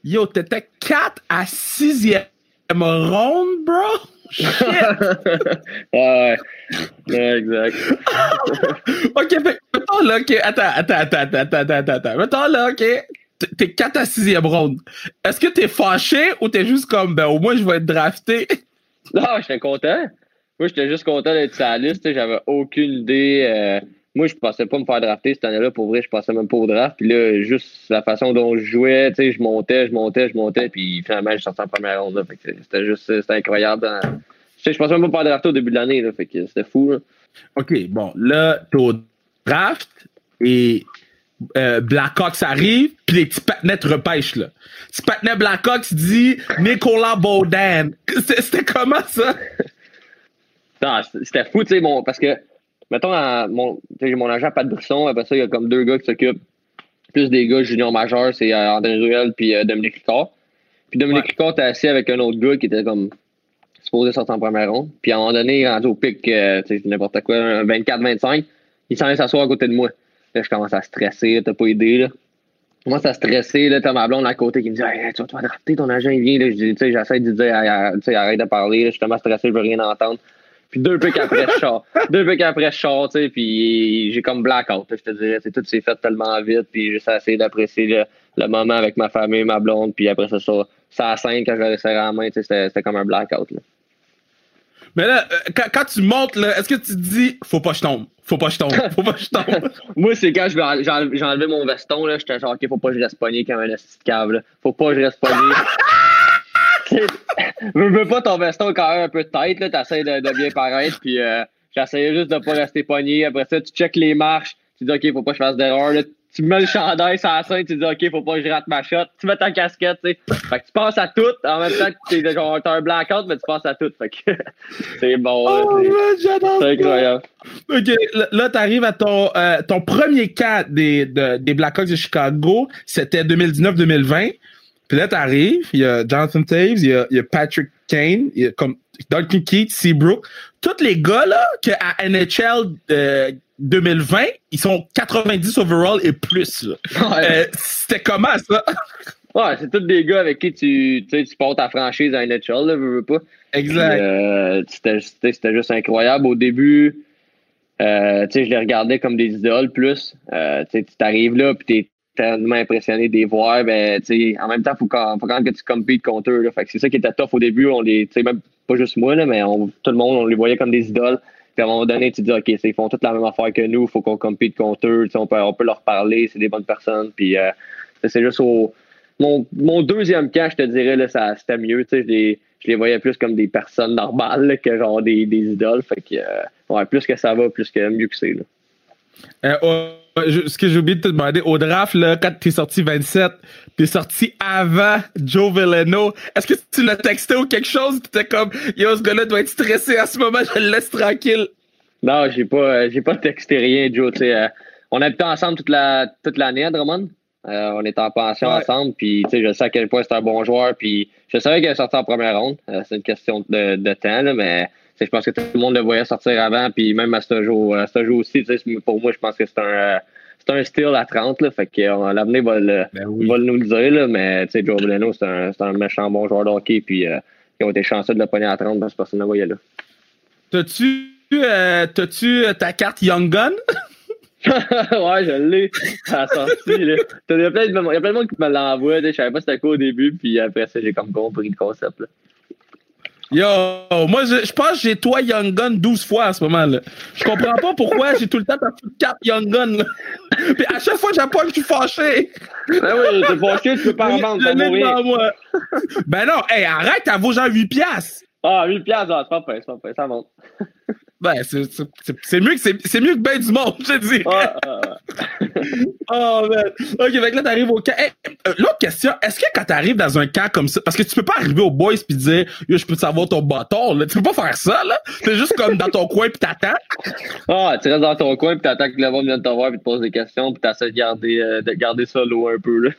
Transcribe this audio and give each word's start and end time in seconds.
Yo, 0.05 0.27
t'étais 0.27 0.67
4 0.81 1.23
à 1.29 1.45
6e 1.45 2.25
ronde, 2.71 3.65
bro? 3.65 4.20
Shit! 4.31 4.47
ouais, 5.93 6.37
ouais, 7.09 7.39
exact. 7.39 7.77
ok, 9.15 9.31
fait, 9.31 9.59
mettons 9.75 10.01
là, 10.05 10.19
ok, 10.21 10.31
attends, 10.43 10.63
attends, 10.75 10.95
attends, 10.95 11.17
attends, 11.19 11.39
attends, 11.39 11.75
attends, 11.75 11.93
attends. 11.93 12.17
Mettons 12.17 12.47
là, 12.49 12.71
ok, 12.71 12.85
t'es 13.59 13.73
4 13.75 13.97
à 13.97 14.05
6e 14.05 14.47
ronde. 14.47 14.79
Est-ce 15.25 15.41
que 15.41 15.49
t'es 15.49 15.69
fâché 15.69 16.33
ou 16.41 16.49
t'es 16.49 16.65
juste 16.65 16.87
comme, 16.87 17.15
ben 17.15 17.27
au 17.27 17.39
moins 17.39 17.57
je 17.57 17.65
vais 17.65 17.77
être 17.77 17.87
drafté? 17.87 18.47
Non, 19.15 19.23
j'étais 19.41 19.59
content. 19.59 20.07
Moi, 20.59 20.69
j'étais 20.69 20.89
juste 20.89 21.05
content 21.05 21.33
d'être 21.33 21.55
sur 21.55 21.65
la 21.65 21.79
liste. 21.79 22.13
J'avais 22.13 22.41
aucune 22.47 22.93
idée. 23.01 23.47
euh, 23.49 23.81
moi, 24.15 24.27
je 24.27 24.35
pensais 24.35 24.67
pas 24.67 24.79
me 24.79 24.85
faire 24.85 25.01
drafter 25.01 25.35
cette 25.35 25.45
année-là. 25.45 25.71
Pour 25.71 25.89
vrai, 25.89 26.03
je 26.03 26.09
pensais 26.09 26.33
même 26.33 26.49
pas 26.49 26.57
au 26.57 26.67
draft. 26.67 26.97
Puis 26.99 27.09
là, 27.09 27.41
juste 27.43 27.89
la 27.91 28.03
façon 28.03 28.33
dont 28.33 28.57
je 28.57 28.65
jouais, 28.65 29.11
tu 29.11 29.17
sais, 29.17 29.33
je 29.33 29.41
montais, 29.41 29.87
je 29.89 29.93
montais, 29.93 30.29
je 30.29 30.35
montais. 30.37 30.69
Puis 30.69 31.03
finalement, 31.05 31.31
je 31.37 31.43
sortais 31.43 31.63
en 31.63 31.69
première 31.69 32.03
ronde. 32.03 32.17
là. 32.17 32.25
Fait 32.25 32.37
que 32.37 32.57
C'était 32.63 32.85
juste, 32.85 33.05
c'était 33.07 33.35
incroyable. 33.35 33.87
hein. 33.87 34.01
Tu 34.57 34.65
sais, 34.65 34.73
Je 34.73 34.79
pensais 34.79 34.99
même 34.99 35.03
pas 35.03 35.19
me 35.19 35.23
faire 35.25 35.25
drafter 35.31 35.49
au 35.51 35.53
début 35.53 35.71
de 35.71 35.77
l'année. 35.77 36.01
là. 36.03 36.11
Fait 36.13 36.27
que 36.27 36.45
c'était 36.47 36.65
fou. 36.65 36.91
là. 36.93 36.99
OK, 37.57 37.73
bon, 37.89 38.13
là, 38.17 38.61
t'es 38.71 38.79
au 38.79 38.93
draft 39.47 39.89
et 40.41 40.85
euh, 41.57 41.81
Blackhawks 41.81 42.43
arrive, 42.43 42.91
puis 43.07 43.17
les 43.19 43.27
petits 43.27 43.41
patinets 43.41 43.77
te 43.79 43.87
repêchent, 43.89 44.35
là. 44.37 44.47
Petit 44.91 45.03
patinet 45.03 45.37
Blackhawks 45.37 45.95
dit 45.95 46.37
Nicolas 46.59 47.15
Baudin. 47.17 47.91
C'était 48.27 48.65
comment 48.65 49.05
ça? 49.07 49.35
Non, 50.83 51.01
c'était- 51.23 51.45
fou, 51.45 51.63
tu 51.63 51.75
sais, 51.75 51.81
mon, 51.81 52.03
parce 52.03 52.19
que, 52.19 52.37
mettons, 52.91 53.11
mon, 53.49 53.81
j'ai 54.01 54.15
mon 54.15 54.29
agent 54.29 54.51
Pat 54.51 54.67
Brisson, 54.69 55.07
après 55.07 55.25
ça, 55.25 55.37
il 55.37 55.39
y 55.39 55.43
a 55.43 55.49
comme 55.49 55.69
deux 55.69 55.85
gars 55.85 55.99
qui 55.99 56.07
s'occupent, 56.07 56.43
plus 57.13 57.29
des 57.29 57.47
gars 57.47 57.63
juniors 57.63 57.93
majeurs, 57.93 58.35
c'est 58.35 58.53
euh, 58.53 58.73
André 58.73 58.97
Ruel 58.97 59.33
puis 59.37 59.55
euh, 59.55 59.65
Dominique 59.65 59.95
Ricard. 59.95 60.31
Puis 60.91 60.99
Dominique 60.99 61.25
Ouais. 61.25 61.31
Ricard 61.31 61.51
était 61.51 61.63
assis 61.63 61.89
avec 61.89 62.11
un 62.11 62.19
autre 62.19 62.39
gars 62.39 62.57
qui 62.57 62.67
était 62.67 62.85
comme 62.85 63.11
supposé 63.83 64.13
sortir 64.13 64.35
en 64.35 64.39
première 64.39 64.71
ronde. 64.71 64.89
Puis 65.03 65.13
à 65.13 65.17
un 65.17 65.19
moment 65.19 65.33
donné, 65.33 65.61
il 65.61 65.63
est 65.63 65.71
rendu 65.71 65.87
au 65.89 65.95
pic, 65.95 66.27
euh, 66.29 66.63
tu 66.63 66.79
sais, 66.79 66.89
n'importe 66.89 67.21
quoi, 67.23 67.37
un 67.37 67.65
24-25, 67.65 68.45
il 68.91 68.97
s'en 68.97 69.07
vient 69.07 69.17
s'asseoir 69.17 69.45
à 69.45 69.49
côté 69.49 69.69
de 69.69 69.75
moi. 69.75 69.91
Là, 70.35 70.43
je 70.43 70.49
commence 70.49 70.73
à 70.73 70.83
stresser, 70.83 71.41
t'as 71.45 71.55
pas 71.55 71.67
idée, 71.67 71.99
là. 71.99 72.09
Moi, 72.87 72.99
ça 72.99 73.13
stressé, 73.13 73.69
là, 73.69 73.81
t'as 73.81 73.93
ma 73.93 74.09
blonde 74.09 74.27
à 74.27 74.35
côté 74.35 74.63
qui 74.63 74.71
me 74.71 74.75
dit 74.75 74.83
hey, 74.83 75.13
tu 75.13 75.21
vas 75.21 75.27
te 75.27 75.33
faire 75.33 75.43
drafter, 75.43 75.77
ton 75.77 75.89
agent 75.91 76.11
il 76.11 76.23
vient, 76.23 76.39
là. 76.39 76.51
Je 76.51 76.55
dis, 76.55 76.75
tu 76.75 76.77
sais, 76.79 76.93
j'essaie 76.93 77.21
de 77.21 77.33
dire, 77.33 77.55
arrête 77.55 78.41
de 78.41 78.45
parler, 78.45 78.81
là, 78.81 78.87
je 78.87 78.91
suis 78.93 79.01
tellement 79.01 79.19
stressé, 79.19 79.49
je 79.49 79.53
veux 79.53 79.61
rien 79.61 79.79
entendre. 79.81 80.19
Puis 80.71 80.81
deux 80.81 80.99
pics 80.99 81.19
après, 81.19 81.47
je 81.55 81.59
sors. 81.59 81.85
Deux 82.11 82.25
pics 82.25 82.41
après, 82.43 82.71
je 82.71 82.79
sors, 82.79 83.09
tu 83.09 83.19
sais, 83.19 83.29
puis 83.29 84.13
j'ai 84.13 84.23
comme 84.23 84.43
blackout, 84.43 84.87
je 84.91 84.97
te 84.97 85.11
dirais. 85.11 85.39
C'est 85.43 85.53
tout 85.53 85.65
s'est 85.65 85.81
fait 85.81 85.97
tellement 85.97 86.41
vite, 86.43 86.69
puis 86.71 86.93
j'ai 86.93 87.13
essayé 87.13 87.37
d'apprécier 87.37 87.87
le, 87.87 88.05
le, 88.37 88.47
moment 88.47 88.75
avec 88.75 88.97
ma 88.97 89.09
famille, 89.09 89.45
ma 89.45 89.59
blonde, 89.59 89.95
puis 89.95 90.09
après 90.09 90.29
ça, 90.29 90.39
ça, 90.39 90.53
ça 90.91 91.11
à 91.11 91.17
5 91.17 91.45
quand 91.45 91.57
je 91.57 91.63
l'ai 91.63 91.77
serré 91.77 91.97
à 91.97 92.05
la 92.05 92.13
main, 92.13 92.31
tu 92.31 92.43
sais, 92.43 92.69
c'était 92.69 92.83
comme 92.83 92.97
un 92.97 93.05
blackout, 93.05 93.51
là. 93.51 93.61
Mais 94.97 95.07
là, 95.07 95.25
euh, 95.31 95.37
quand, 95.55 95.67
quand 95.73 95.85
tu 95.85 96.03
montes, 96.03 96.37
là, 96.37 96.59
est-ce 96.59 96.69
que 96.69 96.75
tu 96.75 96.97
te 96.97 97.01
dis, 97.01 97.39
faut 97.45 97.61
pas 97.61 97.71
que 97.71 97.77
je 97.77 97.83
tombe, 97.83 98.07
faut 98.25 98.39
pas 98.39 98.47
que 98.47 98.53
je 98.53 98.59
tombe, 98.59 98.73
faut 98.95 99.03
pas 99.03 99.13
que 99.13 99.21
je 99.21 99.31
tombe? 99.31 99.71
Moi, 99.97 100.15
c'est 100.15 100.33
quand 100.33 100.49
j'ai 100.49 101.23
enlevé 101.25 101.47
mon 101.47 101.65
veston, 101.65 102.07
là, 102.07 102.19
j'étais 102.19 102.39
genre, 102.39 102.53
OK, 102.53 102.69
faut 102.69 102.79
pas 102.79 102.91
que 102.91 102.97
je 102.97 103.01
reste 103.01 103.19
pogné 103.19 103.45
comme 103.45 103.61
un 103.61 103.69
esti 103.69 103.99
de 103.99 104.05
cave, 104.05 104.33
là. 104.33 104.41
Faut 104.63 104.73
pas 104.73 104.91
que 104.91 104.95
je 104.97 105.05
reste 105.05 105.21
pogné. 105.21 105.55
veux, 107.75 107.91
veux 107.91 108.07
pas 108.07 108.23
ton 108.23 108.39
veston 108.39 108.73
quand 108.75 108.91
même 108.91 109.05
un 109.05 109.09
peu 109.09 109.25
de 109.25 109.29
tête, 109.29 109.61
là, 109.61 109.71
t'essayes 109.71 110.05
de, 110.05 110.21
de 110.21 110.37
bien 110.37 110.51
paraître, 110.51 111.01
puis 111.01 111.21
euh, 111.21 111.45
j'essayais 111.75 112.15
juste 112.15 112.31
de 112.31 112.39
pas 112.39 112.53
rester 112.53 112.83
pogné. 112.83 113.25
Après 113.25 113.47
ça, 113.49 113.61
tu 113.61 113.73
checkes 113.73 113.97
les 113.97 114.15
marches, 114.15 114.57
tu 114.79 114.85
dis, 114.85 114.93
OK, 114.93 115.13
faut 115.13 115.23
pas 115.23 115.33
que 115.33 115.39
je 115.39 115.45
fasse 115.45 115.57
d'erreur, 115.57 115.93
là 115.93 116.03
tu 116.35 116.43
mets 116.43 116.61
le 116.61 116.67
chandail 116.67 117.19
sur 117.19 117.29
la 117.29 117.43
scène, 117.43 117.65
tu 117.65 117.77
dis 117.77 117.85
OK, 117.85 118.11
faut 118.11 118.23
pas 118.23 118.37
que 118.37 118.43
je 118.43 118.49
rate 118.49 118.67
ma 118.69 118.83
shot. 118.83 119.05
Tu 119.19 119.27
mets 119.27 119.37
ta 119.37 119.51
casquette, 119.51 119.99
tu 120.05 120.11
sais. 120.11 120.19
Fait 120.49 120.61
que 120.61 120.67
tu 120.67 120.73
penses 120.73 120.97
à 120.97 121.09
tout. 121.09 121.23
En 121.45 121.61
même 121.61 121.73
temps, 121.73 121.89
tu 122.09 122.27
as 122.27 122.71
un 122.73 122.81
blackout, 122.81 123.27
mais 123.27 123.37
tu 123.37 123.43
penses 123.47 123.67
à 123.67 123.75
tout. 123.75 123.91
Fait 123.99 124.11
que 124.11 124.33
c'est 125.01 125.17
bon. 125.17 125.47
Oh, 125.49 125.83
c'est 126.21 126.71
incroyable. 126.71 127.23
OK, 127.69 127.91
là, 128.33 128.49
tu 128.49 128.59
arrives 128.59 128.85
à 128.85 128.93
ton, 128.93 129.31
euh, 129.37 129.61
ton 129.67 129.81
premier 129.81 130.33
cas 130.33 130.63
des, 130.63 131.07
de, 131.07 131.37
des 131.39 131.55
Blackhawks 131.55 131.89
de 131.89 131.97
Chicago. 131.97 132.69
C'était 132.87 133.25
2019-2020. 133.25 134.37
Puis 134.91 134.99
là, 134.99 135.07
t'arrives, 135.07 135.69
il 135.73 135.81
y 135.81 135.85
a 135.85 136.05
Jonathan 136.05 136.43
Taves, 136.43 136.79
il 136.79 136.89
y 136.89 136.93
a, 136.93 137.07
il 137.13 137.17
y 137.17 137.21
a 137.21 137.23
Patrick 137.23 137.69
Kane, 137.87 138.31
il 138.35 138.43
y 138.43 138.47
a 138.47 138.51
comme 138.51 138.75
Duncan 139.09 139.41
Keith, 139.47 139.71
Seabrook. 139.71 140.27
Tous 140.61 140.83
les 140.83 140.99
gars 140.99 141.27
là, 141.27 141.47
que 141.63 141.71
à 141.79 142.09
NHL 142.09 142.75
euh, 142.91 143.31
2020, 143.61 144.25
ils 144.51 144.59
sont 144.59 144.89
90 144.97 145.59
overall 145.59 146.01
et 146.03 146.13
plus. 146.13 146.67
Euh, 147.01 147.47
C'était 147.57 148.01
comment 148.01 148.37
ça? 148.49 148.65
Ouais, 149.33 149.55
c'est 149.61 149.71
tous 149.71 149.79
des 149.79 150.05
gars 150.05 150.19
avec 150.19 150.41
qui 150.41 150.53
tu, 150.53 151.07
tu, 151.09 151.23
tu 151.23 151.37
portes 151.37 151.59
ta 151.59 151.69
franchise 151.71 152.13
à 152.15 152.27
NHL, 152.27 152.67
là, 152.67 152.75
veux, 152.75 152.97
veux 152.97 153.05
pas. 153.05 153.19
Exact. 153.53 154.01
Euh, 154.01 154.65
C'était 154.67 155.53
juste 155.55 155.71
incroyable. 155.71 156.27
Au 156.27 156.35
début, 156.35 157.05
euh, 157.81 158.27
je 158.29 158.41
les 158.41 158.59
regardais 158.59 158.99
comme 158.99 159.17
des 159.17 159.35
idoles 159.35 159.71
plus. 159.71 160.17
Euh, 160.33 160.65
tu 160.69 160.85
t'arrives 160.99 161.37
là, 161.37 161.55
puis 161.55 161.89
t'es 162.21 162.31
tellement 162.31 162.57
impressionné 162.57 163.09
de 163.09 163.17
les 163.17 163.25
voir. 163.25 163.65
Ben, 163.65 164.01
en 164.41 164.49
même 164.49 164.63
temps, 164.63 164.73
il 164.75 164.79
faut 164.79 164.87
faut 164.87 165.27
quand 165.27 165.35
même 165.35 165.45
que 165.45 165.51
tu 165.51 165.63
compites 165.63 166.03
contre 166.03 166.31
eux. 166.31 166.43
Là. 166.43 166.51
Fait 166.53 166.65
que 166.65 166.71
c'est 166.71 166.79
ça 166.79 166.89
qui 166.89 166.97
était 166.97 167.13
tough 167.13 167.29
au 167.33 167.39
début. 167.39 167.67
On 167.67 167.81
les, 167.81 168.09
même 168.17 168.41
pas 168.67 168.77
juste 168.77 168.97
moi, 168.97 169.15
là, 169.15 169.27
mais 169.27 169.43
on, 169.43 169.69
tout 169.83 169.91
le 169.91 169.97
monde, 169.97 170.17
on 170.17 170.27
les 170.27 170.37
voyait 170.37 170.57
comme 170.57 170.71
des 170.71 170.89
idoles. 170.89 171.19
Puis 171.55 171.63
à 171.63 171.65
un 171.65 171.69
moment 171.69 171.87
donné, 171.87 172.13
tu 172.13 172.23
te 172.23 172.27
dis, 172.27 172.33
OK, 172.33 172.49
ils 172.49 172.75
font 172.75 172.89
toute 172.89 173.03
la 173.03 173.13
même 173.13 173.25
affaire 173.25 173.53
que 173.53 173.63
nous, 173.63 173.83
il 173.83 173.89
faut 173.89 174.03
qu'on 174.03 174.17
compete 174.17 174.57
contre 174.57 174.87
eux, 174.87 175.09
on 175.15 175.27
peut, 175.27 175.41
on 175.41 175.53
peut 175.53 175.65
leur 175.65 175.83
parler, 175.83 176.29
c'est 176.33 176.39
des 176.39 176.49
bonnes 176.49 176.65
personnes. 176.65 177.11
Puis 177.15 177.37
euh, 177.37 177.51
c'est 178.05 178.23
juste. 178.23 178.41
Mon, 178.41 179.47
mon, 179.55 179.83
deuxième 179.83 180.31
cas, 180.31 180.49
je 180.49 180.57
te 180.57 180.63
dirais, 180.63 180.97
là, 180.97 181.07
ça, 181.09 181.37
c'était 181.37 181.59
mieux. 181.59 181.85
Je 181.91 181.97
les, 181.97 182.39
je 182.61 182.69
les 182.69 182.75
voyais 182.75 182.99
plus 182.99 183.19
comme 183.19 183.35
des 183.35 183.49
personnes 183.49 183.95
normales 183.95 184.59
que 184.63 184.79
genre 184.79 185.03
des, 185.03 185.27
des 185.27 185.53
idoles. 185.53 185.83
Fait 185.83 186.01
que, 186.01 186.15
euh, 186.15 186.43
ouais, 186.71 186.87
plus 186.87 187.07
que 187.07 187.17
ça 187.17 187.35
va, 187.35 187.51
plus 187.51 187.71
que 187.71 187.89
mieux 187.91 188.07
que 188.07 188.17
c'est. 188.17 188.35
Euh, 189.45 189.91
ce 190.23 190.59
que 190.59 190.69
j'ai 190.69 190.79
oublié 190.79 190.97
de 190.97 191.03
te 191.03 191.09
demander, 191.09 191.41
au 191.41 191.59
draft, 191.59 191.95
là, 191.95 192.17
quand 192.17 192.33
t'es 192.39 192.51
sorti 192.51 192.83
27, 192.83 193.33
t'es 193.77 193.87
sorti 193.87 194.35
avant 194.41 194.99
Joe 195.17 195.53
Villano. 195.53 196.15
Est-ce 196.35 196.47
que 196.47 196.55
tu 196.73 196.85
l'as 196.85 196.97
texté 196.97 197.37
ou 197.37 197.47
quelque 197.47 197.67
chose? 197.67 198.01
T'étais 198.03 198.25
comme, 198.25 198.51
yo, 198.77 198.97
ce 198.97 199.03
gars-là 199.03 199.25
doit 199.25 199.41
être 199.41 199.49
stressé 199.49 199.97
à 199.97 200.07
ce 200.07 200.19
moment, 200.19 200.39
je 200.55 200.61
le 200.61 200.71
laisse 200.71 200.91
tranquille. 200.91 201.49
Non, 202.03 202.31
j'ai 202.31 202.45
pas, 202.45 202.89
j'ai 202.89 203.03
pas 203.03 203.17
texté 203.17 203.59
rien, 203.59 203.89
Joe. 203.93 204.13
Euh, 204.23 204.49
on 204.91 205.03
habitait 205.03 205.25
ensemble 205.25 205.57
toute 205.57 205.69
la 205.69 206.07
toute 206.25 206.39
l'année 206.39 206.65
à 206.65 206.71
Drummond. 206.71 207.09
Euh, 207.49 207.73
on 207.75 207.85
était 207.85 208.01
en 208.01 208.11
pension 208.11 208.49
ensemble, 208.49 208.93
puis 208.95 209.25
je 209.33 209.53
sais 209.53 209.65
à 209.65 209.71
quel 209.71 209.89
point 209.89 210.03
c'est 210.03 210.15
un 210.15 210.21
bon 210.21 210.45
joueur, 210.45 210.75
puis 210.77 211.11
je 211.29 211.39
savais 211.39 211.61
qu'il 211.61 211.71
est 211.71 211.75
sorti 211.75 211.97
en 211.97 212.05
première 212.05 212.39
ronde. 212.39 212.59
Euh, 212.69 212.83
c'est 212.87 212.97
une 212.97 213.03
question 213.03 213.45
de, 213.49 213.77
de 213.77 213.95
temps, 213.95 214.23
là, 214.23 214.35
mais 214.35 214.69
je 215.01 215.11
pense 215.11 215.25
que 215.25 215.31
tout 215.31 215.43
le 215.55 215.61
monde 215.61 215.75
le 215.75 215.81
voyait 215.81 216.05
sortir 216.05 216.43
avant, 216.43 216.71
puis 216.71 216.95
même 216.95 217.15
à 217.15 217.21
ce 217.21 217.43
jour, 217.43 217.77
à 217.77 217.87
ce 217.87 218.05
jour 218.05 218.19
aussi, 218.19 218.45
pour 218.85 219.01
moi, 219.01 219.13
je 219.13 219.19
pense 219.19 219.37
que 219.37 219.47
c'est 219.47 219.59
un 219.59 220.01
c'est 220.39 220.53
un 220.53 220.65
style 220.65 220.95
à 220.95 221.05
30, 221.05 221.43
là, 221.43 221.51
fait 221.51 221.67
que 221.67 222.13
l'avenir 222.15 222.43
va, 222.43 222.59
le, 222.59 222.85
ben 222.93 223.05
va 223.05 223.39
nous 223.39 223.57
le 223.57 223.67
dire, 223.67 223.93
là, 223.93 224.07
mais 224.07 224.47
Joe 224.53 224.81
Veleno, 224.81 225.13
c'est 225.13 225.27
un, 225.27 225.53
un, 225.59 225.73
méchant 225.75 226.11
bon 226.11 226.27
joueur 226.29 226.45
de 226.45 226.51
hockey, 226.51 226.81
puis 226.81 227.07
euh, 227.07 227.19
ils 227.61 227.65
ont 227.65 227.71
été 227.71 227.83
chanceux 227.83 228.15
de 228.15 228.19
le 228.19 228.27
pogner 228.27 228.47
à 228.47 228.57
30 228.57 228.81
parce 228.81 228.93
que 228.93 228.97
personne 228.97 229.21
ne 229.21 229.25
voyait 229.25 229.47
là. 229.47 229.57
T'as-tu 230.51 231.11
euh, 231.33 231.87
tu 231.87 232.45
euh, 232.45 232.55
ta 232.55 232.73
carte 232.73 233.03
Young 233.03 233.31
Gun? 233.31 233.53
ouais, 234.47 235.25
je 235.25 235.43
l'ai. 235.43 235.71
sortie, 236.07 236.55
Il 236.67 236.97
y 237.29 237.45
a 237.45 237.51
plein 237.51 237.69
de 237.69 238.13
monde 238.13 238.27
qui 238.27 238.37
me 238.39 238.49
l'envoie. 238.49 239.03
Je 239.03 239.13
savais 239.13 239.31
pas 239.31 239.41
c'était 239.41 239.59
quoi 239.59 239.71
au 239.71 239.77
début, 239.77 240.13
puis 240.13 240.41
après 240.41 240.67
ça, 240.67 240.81
j'ai 240.81 240.93
comme 240.93 241.13
compris 241.13 241.51
le 241.51 241.57
concept. 241.57 242.01
Là. 242.01 242.07
Yo, 243.33 243.47
moi, 244.09 244.25
je, 244.25 244.45
je 244.45 244.53
pense 244.53 244.73
que 244.73 244.79
j'ai 244.79 244.97
toi 244.97 245.21
Young 245.21 245.55
Gun 245.55 245.71
12 245.73 246.05
fois 246.05 246.27
à 246.27 246.33
ce 246.33 246.43
moment-là. 246.45 246.81
Je 247.15 247.23
comprends 247.23 247.55
pas 247.55 247.75
pourquoi 247.77 248.15
j'ai 248.15 248.27
tout 248.27 248.39
le 248.39 248.45
temps 248.45 248.59
ta 248.59 248.73
petite 248.73 248.99
carte 248.99 249.19
Young 249.23 249.47
Gun. 249.47 249.77
Là. 249.79 249.85
Puis 250.55 250.67
à 250.67 250.81
chaque 250.81 250.97
fois 250.97 251.11
que 251.11 251.17
j'apprends 251.17 251.43
que 251.43 251.49
je 251.49 251.53
suis 251.55 251.63
fâché. 251.63 252.33
Ben 252.69 252.95
oui, 252.97 253.23
t'es 253.27 253.37
fâché, 253.39 253.77
tu 253.77 253.83
peux 253.85 253.97
pas 253.97 254.09
en 254.09 254.19
vendre, 254.19 254.45
pour 254.45 254.57
mourir. 254.57 255.31
Ben 256.07 256.27
non, 256.27 256.43
hey, 256.49 256.65
arrête, 256.65 257.03
elle 257.07 257.21
vaut 257.21 257.33
genre 257.33 257.47
8 257.49 257.67
piastres. 257.67 258.25
Ah, 258.43 258.65
8 258.67 258.85
piastres, 258.85 259.15
c'est 259.23 259.29
pas 259.29 259.45
c'est 259.47 259.83
pas 259.83 259.95
ça 259.95 260.07
monte. 260.07 260.29
Ben, 261.21 261.35
c'est 261.43 262.41
mieux 262.41 262.55
que 262.55 262.61
c'est 262.61 263.01
mieux 263.01 263.15
que 263.15 263.19
ben 263.19 263.39
du 263.39 263.53
monde, 263.53 263.75
je 263.81 263.93
te 263.93 263.99
dis. 263.99 264.23
oh, 266.11 266.49
man. 266.49 266.65
Ok, 266.99 267.13
fait 267.13 267.31
que 267.31 267.37
là, 267.37 267.43
t'arrives 267.43 267.71
au 267.71 267.77
camp. 267.77 267.93
Euh, 267.99 268.55
l'autre 268.57 268.79
question, 268.79 269.13
est-ce 269.21 269.39
que 269.39 269.45
quand 269.55 269.65
t'arrives 269.65 269.97
dans 269.97 270.19
un 270.19 270.27
camp 270.27 270.51
comme 270.51 270.67
ça, 270.67 270.81
parce 270.83 270.97
que 270.97 271.03
tu 271.03 271.15
peux 271.15 271.23
pas 271.23 271.35
arriver 271.37 271.61
au 271.61 271.71
boys 271.71 271.93
pis 272.09 272.17
dire, 272.17 272.47
yo, 272.71 272.79
je 272.79 272.87
peux 272.87 272.95
te 272.95 273.01
savoir 273.01 273.29
ton 273.29 273.43
bâton, 273.43 273.93
là. 273.95 274.07
Tu 274.07 274.15
peux 274.15 274.33
pas 274.33 274.33
faire 274.33 274.57
ça, 274.57 274.83
là. 274.85 274.99
T'es 275.23 275.35
juste 275.35 275.55
comme 275.59 275.77
dans 275.77 275.89
ton 275.89 276.07
coin 276.09 276.31
pis 276.31 276.39
t'attends. 276.39 276.79
Ah, 277.49 277.77
tu 277.83 277.89
restes 277.91 278.01
dans 278.01 278.17
ton 278.17 278.35
coin 278.37 278.55
pis 278.57 278.63
t'attends 278.63 278.91
que 278.91 278.97
le 278.97 279.11
monde 279.11 279.27
vienne 279.27 279.43
te 279.43 279.49
voir 279.51 279.73
pis 279.73 279.79
te 279.79 279.83
pose 279.83 280.01
des 280.01 280.11
questions 280.11 280.55
pis 280.55 280.61
t'essaies 280.63 280.91
de 280.91 280.97
garder, 280.97 281.39
euh, 281.39 281.61
de 281.61 281.73
garder 281.73 282.07
ça 282.07 282.25
l'eau 282.25 282.49
un 282.49 282.59
peu, 282.59 282.79
là. 282.79 282.91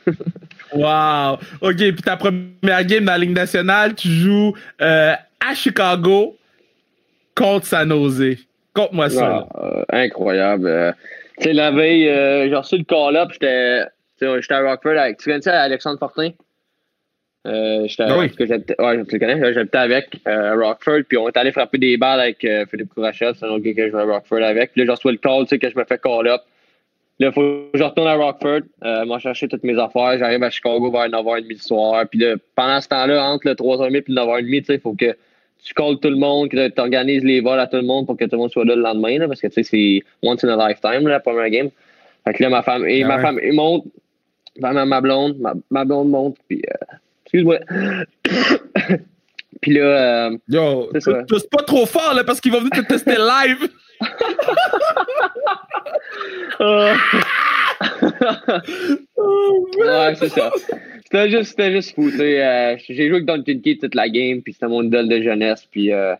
Wow. 0.74 1.38
Ok, 1.60 1.76
pis 1.76 2.02
ta 2.02 2.16
première 2.16 2.84
game 2.84 3.04
dans 3.04 3.12
la 3.12 3.18
Ligue 3.18 3.34
nationale, 3.34 3.94
tu 3.94 4.08
joues 4.08 4.54
euh, 4.80 5.14
à 5.40 5.54
Chicago 5.54 6.36
contre 7.34 7.66
sa 7.66 7.84
nausée. 7.84 8.38
Conte-moi 8.74 9.10
ça. 9.10 9.46
Ah, 9.54 9.64
euh, 9.64 9.84
incroyable. 9.90 10.66
Euh, 10.66 10.92
tu 11.38 11.44
sais, 11.44 11.52
la 11.52 11.70
veille, 11.70 12.04
j'ai 12.04 12.54
reçu 12.54 12.78
le 12.78 12.84
call-up, 12.84 13.30
j'étais 13.32 13.84
j'étais 14.20 14.54
à 14.54 14.60
Rockford 14.60 14.98
avec. 14.98 15.18
Tu 15.18 15.24
connais 15.30 15.42
ça, 15.42 15.60
Alexandre 15.60 15.98
Fortin? 15.98 16.30
Euh, 17.44 17.86
j'étais 17.88 18.04
ah 18.04 18.18
oui. 18.18 18.26
ouais, 18.26 19.04
tu 19.04 19.14
le 19.14 19.18
connais, 19.18 19.52
j'habitais 19.52 19.78
avec 19.78 20.20
euh, 20.28 20.54
Rockford, 20.54 21.00
puis 21.08 21.18
on 21.18 21.28
est 21.28 21.36
allé 21.36 21.50
frapper 21.50 21.78
des 21.78 21.96
balles 21.96 22.20
avec 22.20 22.44
euh, 22.44 22.64
Philippe 22.70 22.94
Courachel, 22.94 23.34
c'est 23.34 23.44
un 23.44 23.48
autre 23.48 23.64
gars 23.64 23.74
que 23.74 23.88
je 23.88 23.92
vais 23.92 24.02
à 24.02 24.04
Rockford 24.04 24.42
avec. 24.44 24.72
Puis 24.72 24.80
là, 24.80 24.86
j'ai 24.86 24.92
reçu 24.92 25.10
le 25.10 25.16
call, 25.16 25.42
tu 25.42 25.48
sais, 25.48 25.58
que 25.58 25.68
je 25.68 25.76
me 25.76 25.84
fais 25.84 25.98
call-up. 25.98 26.42
Là, 27.22 27.30
faut 27.30 27.68
que 27.72 27.78
je 27.78 27.84
retourne 27.84 28.08
à 28.08 28.14
Rockford, 28.14 28.62
euh, 28.84 29.04
m'en 29.04 29.20
chercher 29.20 29.46
toutes 29.46 29.62
mes 29.62 29.78
affaires. 29.78 30.18
J'arrive 30.18 30.42
à 30.42 30.50
Chicago 30.50 30.90
vers 30.90 31.08
9h30 31.08 31.48
le 31.48 31.54
soir. 31.54 32.04
Puis 32.10 32.18
là, 32.18 32.34
pendant 32.56 32.80
ce 32.80 32.88
temps-là, 32.88 33.24
entre 33.24 33.46
le 33.46 33.54
3h30 33.54 33.94
et 33.94 34.04
le 34.08 34.14
9h30, 34.14 34.58
tu 34.58 34.64
sais, 34.64 34.74
il 34.74 34.80
faut 34.80 34.94
que 34.94 35.16
tu 35.62 35.72
calls 35.72 36.00
tout 36.02 36.08
le 36.08 36.16
monde, 36.16 36.48
que 36.48 36.68
tu 36.68 36.80
organises 36.80 37.22
les 37.22 37.40
vols 37.40 37.60
à 37.60 37.68
tout 37.68 37.76
le 37.76 37.84
monde 37.84 38.06
pour 38.06 38.16
que 38.16 38.24
tout 38.24 38.32
le 38.32 38.38
monde 38.38 38.50
soit 38.50 38.64
là 38.64 38.74
le 38.74 38.82
lendemain, 38.82 39.18
là, 39.18 39.28
parce 39.28 39.40
que 39.40 39.46
tu 39.46 39.54
sais, 39.54 39.62
c'est 39.62 40.02
once 40.20 40.42
in 40.42 40.48
a 40.48 40.68
lifetime, 40.68 41.06
là, 41.06 41.10
la 41.10 41.20
première 41.20 41.48
game. 41.48 41.70
Fait 42.24 42.34
que 42.34 42.42
là, 42.42 42.48
ma 42.48 42.62
femme, 42.62 42.88
et 42.88 43.04
ah 43.04 43.06
ma 43.06 43.20
femme, 43.20 43.38
monte, 43.52 43.84
ma, 44.58 44.84
ma 44.84 45.00
blonde, 45.00 45.38
ma, 45.38 45.54
ma 45.70 45.84
blonde 45.84 46.08
monte, 46.08 46.36
puis, 46.48 46.60
euh, 46.68 46.96
excuse-moi. 47.24 47.60
puis 49.60 49.74
là, 49.74 50.26
euh, 50.26 50.36
Yo, 50.48 50.90
c'est 50.98 51.50
pas 51.50 51.62
trop 51.62 51.86
fort, 51.86 52.14
là, 52.14 52.24
parce 52.24 52.40
qu'ils 52.40 52.50
vont 52.50 52.58
venir 52.58 52.72
te 52.72 52.80
tester 52.80 53.14
live. 53.14 53.68
oh. 56.60 56.92
ouais, 59.78 60.14
c'est 60.16 60.28
ça. 60.28 60.52
C'était 61.04 61.30
juste, 61.30 61.50
c'était 61.50 61.72
juste 61.72 61.94
fou. 61.94 62.08
Euh, 62.08 62.76
j'ai 62.88 63.08
joué 63.08 63.16
avec 63.16 63.26
Duncan 63.26 63.60
Key 63.62 63.76
toute 63.80 63.94
la 63.94 64.08
game, 64.08 64.40
puis 64.40 64.54
c'était 64.54 64.68
mon 64.68 64.82
idole 64.82 65.08
de 65.08 65.20
jeunesse, 65.20 65.66
puis 65.70 65.92
euh, 65.92 66.14